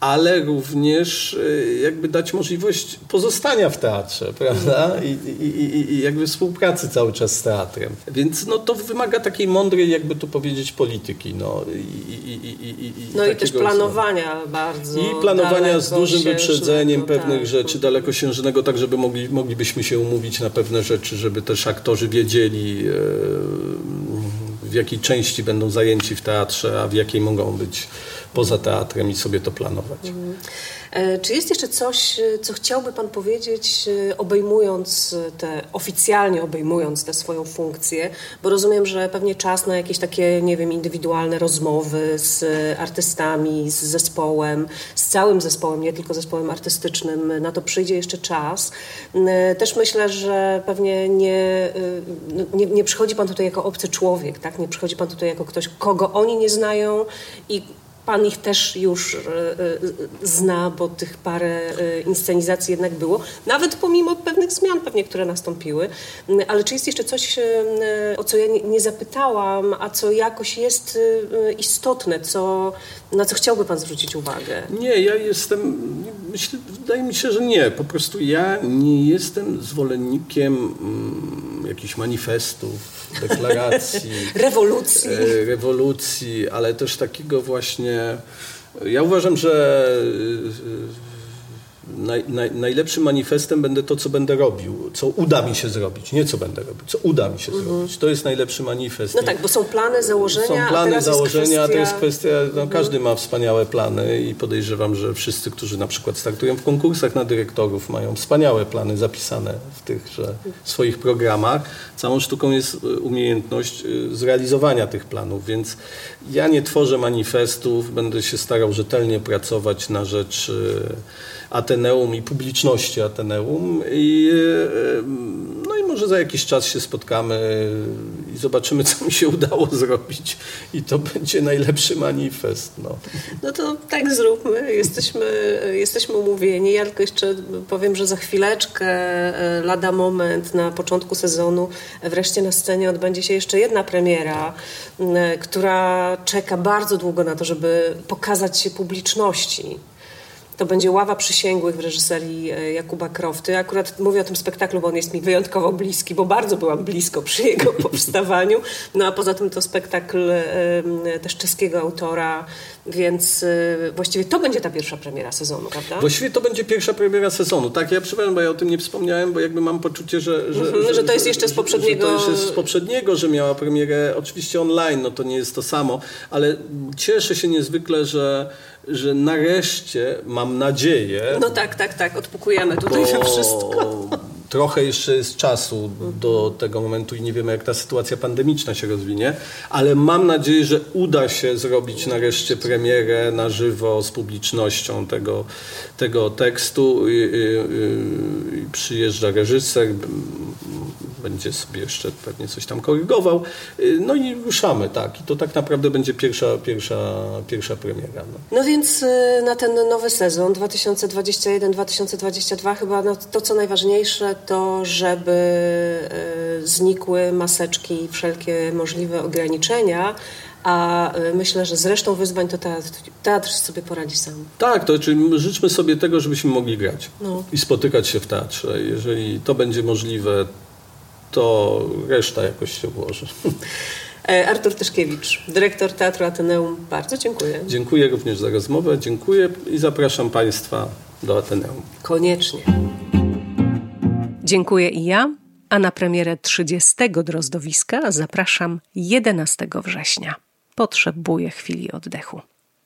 [0.00, 4.92] ale również y, jakby dać możliwość pozostania w teatrze, prawda?
[5.04, 7.92] I, i, i, jakby współpracy cały czas z teatrem.
[8.08, 11.34] Więc no, to wymaga takiej mądrej, jakby to powiedzieć, polityki.
[11.34, 15.00] No i, no i też planowania bardzo.
[15.00, 17.46] I planowania z dużym wyprzedzeniem pewnych tak.
[17.46, 22.84] rzeczy dalekosiężnego, tak żeby mogli, moglibyśmy się umówić na pewne rzeczy, żeby też aktorzy wiedzieli,
[24.08, 24.15] w
[24.76, 27.88] jakiej części będą zajęci w teatrze, a w jakiej mogą być
[28.34, 29.98] poza teatrem i sobie to planować.
[30.04, 30.34] Mhm.
[30.96, 37.04] E, czy jest jeszcze coś, e, co chciałby Pan powiedzieć, e, obejmując te, oficjalnie obejmując
[37.04, 38.10] tę swoją funkcję?
[38.42, 42.44] Bo rozumiem, że pewnie czas na jakieś takie, nie wiem, indywidualne rozmowy z
[42.78, 48.72] artystami, z zespołem, z całym zespołem, nie tylko zespołem artystycznym, na to przyjdzie jeszcze czas.
[49.58, 51.72] Też myślę, że pewnie nie,
[52.34, 54.58] no, nie, nie przychodzi Pan tutaj jako obcy człowiek, tak?
[54.58, 57.04] Nie przychodzi Pan tutaj jako ktoś, kogo oni nie znają
[57.48, 57.62] i
[58.06, 59.56] Pan ich też już e, e,
[60.22, 65.88] zna, bo tych parę e, inscenizacji jednak było, nawet pomimo pewnych zmian pewnie, które nastąpiły.
[66.48, 67.38] Ale czy jest jeszcze coś,
[68.16, 70.98] o co ja nie zapytałam, a co jakoś jest
[71.58, 72.72] istotne, co,
[73.12, 74.62] na co chciałby Pan zwrócić uwagę?
[74.80, 75.82] Nie, ja jestem,
[76.30, 77.70] myślę, wydaje mi się, że nie.
[77.70, 84.10] Po prostu ja nie jestem zwolennikiem mm, jakichś manifestów, deklaracji.
[84.34, 85.10] rewolucji.
[85.46, 88.16] Rewolucji, ale też takiego właśnie...
[88.84, 89.88] Ja uważam, że
[91.88, 96.24] naj, naj, najlepszym manifestem będę to, co będę robił, co uda mi się zrobić, nie
[96.24, 97.68] co będę robił, co uda mi się mhm.
[97.68, 97.98] zrobić.
[97.98, 99.14] To jest najlepszy manifest.
[99.14, 100.46] No tak, bo są plany, założenia.
[100.46, 102.68] Są plany, a założenia, a to jest kwestia, no, mhm.
[102.68, 107.24] każdy ma wspaniałe plany i podejrzewam, że wszyscy, którzy na przykład startują w konkursach na
[107.24, 110.34] dyrektorów, mają wspaniałe plany zapisane w tych że,
[110.64, 111.62] swoich programach.
[111.96, 115.76] Całą sztuką jest e, umiejętność e, zrealizowania tych planów, więc
[116.30, 120.52] ja nie tworzę manifestów, będę się starał rzetelnie pracować na rzecz
[120.90, 123.82] e, Ateneum i publiczności Ateneum.
[123.90, 125.02] I, e,
[125.68, 127.68] no i może za jakiś czas się spotkamy
[128.34, 130.36] i zobaczymy, co mi się udało zrobić.
[130.74, 132.72] I to będzie najlepszy manifest.
[132.78, 132.98] No,
[133.42, 134.74] no to tak zróbmy.
[134.74, 136.72] Jesteśmy, jesteśmy umówieni.
[136.72, 137.34] Ja tylko jeszcze
[137.68, 141.68] powiem, że za chwileczkę, e, lada moment, na początku sezonu,
[142.02, 144.54] wreszcie na scenie odbędzie się jeszcze jedna premiera,
[145.40, 149.76] która czeka bardzo długo na to, żeby pokazać się publiczności.
[150.56, 153.58] To będzie Ława Przysięgłych w reżyserii e, Jakuba Krofty.
[153.58, 157.22] Akurat mówię o tym spektaklu, bo on jest mi wyjątkowo bliski, bo bardzo byłam blisko
[157.22, 158.60] przy jego powstawaniu.
[158.94, 160.30] No a poza tym to spektakl
[161.22, 162.46] też czeskiego autora,
[162.86, 166.00] więc e, właściwie to będzie ta pierwsza premiera sezonu, prawda?
[166.00, 167.70] Właściwie to będzie pierwsza premiera sezonu.
[167.70, 170.52] Tak, ja przepraszam, bo ja o tym nie wspomniałem, bo jakby mam poczucie, że...
[170.52, 172.18] Że, mhm, że, że to jest jeszcze z poprzedniego...
[172.18, 175.62] Że to jest z poprzedniego, że miała premierę oczywiście online, no to nie jest to
[175.62, 176.00] samo,
[176.30, 176.56] ale
[176.96, 178.50] cieszę się niezwykle, że
[178.88, 181.22] że nareszcie mam nadzieję.
[181.40, 184.08] No tak, tak, tak, odpukujemy tutaj to wszystko.
[184.48, 188.86] Trochę jeszcze jest czasu do tego momentu i nie wiemy, jak ta sytuacja pandemiczna się
[188.86, 189.36] rozwinie,
[189.70, 195.44] ale mam nadzieję, że uda się zrobić nareszcie premierę na żywo z publicznością tego,
[195.96, 197.08] tego tekstu.
[197.08, 199.88] I, i, i przyjeżdża reżyser,
[201.30, 203.42] będzie sobie jeszcze pewnie coś tam korygował.
[203.80, 205.20] Y, No i ruszamy, tak.
[205.20, 206.96] I to tak naprawdę będzie pierwsza, pierwsza,
[207.46, 208.22] pierwsza premiera.
[208.32, 208.38] No.
[208.58, 215.32] No więc y, na ten nowy sezon 2021-2022 chyba no, to, co najważniejsze, to żeby
[216.62, 220.14] y, znikły maseczki i wszelkie możliwe ograniczenia,
[220.62, 222.90] a myślę, że z resztą wyzwań to teatr,
[223.22, 224.34] teatr sobie poradzi sam.
[224.58, 227.42] Tak, to znaczy życzmy sobie tego, żebyśmy mogli grać No.
[227.52, 228.82] i spotykać się w teatrze.
[228.82, 230.46] Jeżeli to będzie możliwe,
[231.30, 233.26] to reszta jakoś się ułoży.
[234.28, 237.60] E, Artur Tyszkiewicz, dyrektor Teatru Ateneum, bardzo dziękuję.
[237.66, 240.88] Dziękuję również za rozmowę, dziękuję i zapraszam Państwa
[241.22, 241.82] do Ateneum.
[242.02, 242.60] Koniecznie.
[244.44, 245.34] Dziękuję i ja,
[245.68, 250.34] a na premierę 30 Drozdowiska zapraszam 11 września.
[250.74, 252.40] Potrzebuję chwili oddechu.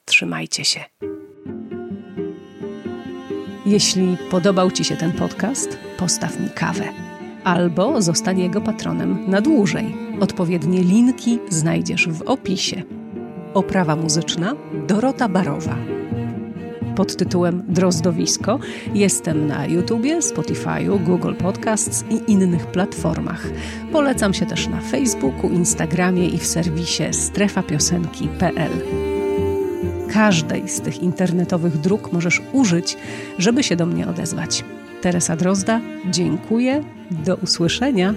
[0.04, 0.84] Trzymajcie się.
[3.66, 7.09] Jeśli podobał Ci się ten podcast, postaw mi kawę.
[7.44, 9.96] Albo zostań jego patronem na dłużej.
[10.20, 12.82] Odpowiednie linki znajdziesz w opisie.
[13.54, 14.54] Oprawa muzyczna
[14.86, 15.76] Dorota Barowa
[17.00, 18.58] pod tytułem Drozdowisko.
[18.94, 23.46] Jestem na YouTubie, Spotify'u, Google Podcasts i innych platformach.
[23.92, 28.70] Polecam się też na Facebooku, Instagramie i w serwisie strefapiosenki.pl.
[30.12, 32.96] Każdej z tych internetowych dróg możesz użyć,
[33.38, 34.64] żeby się do mnie odezwać.
[35.00, 35.80] Teresa Drozda,
[36.10, 38.14] dziękuję, do usłyszenia.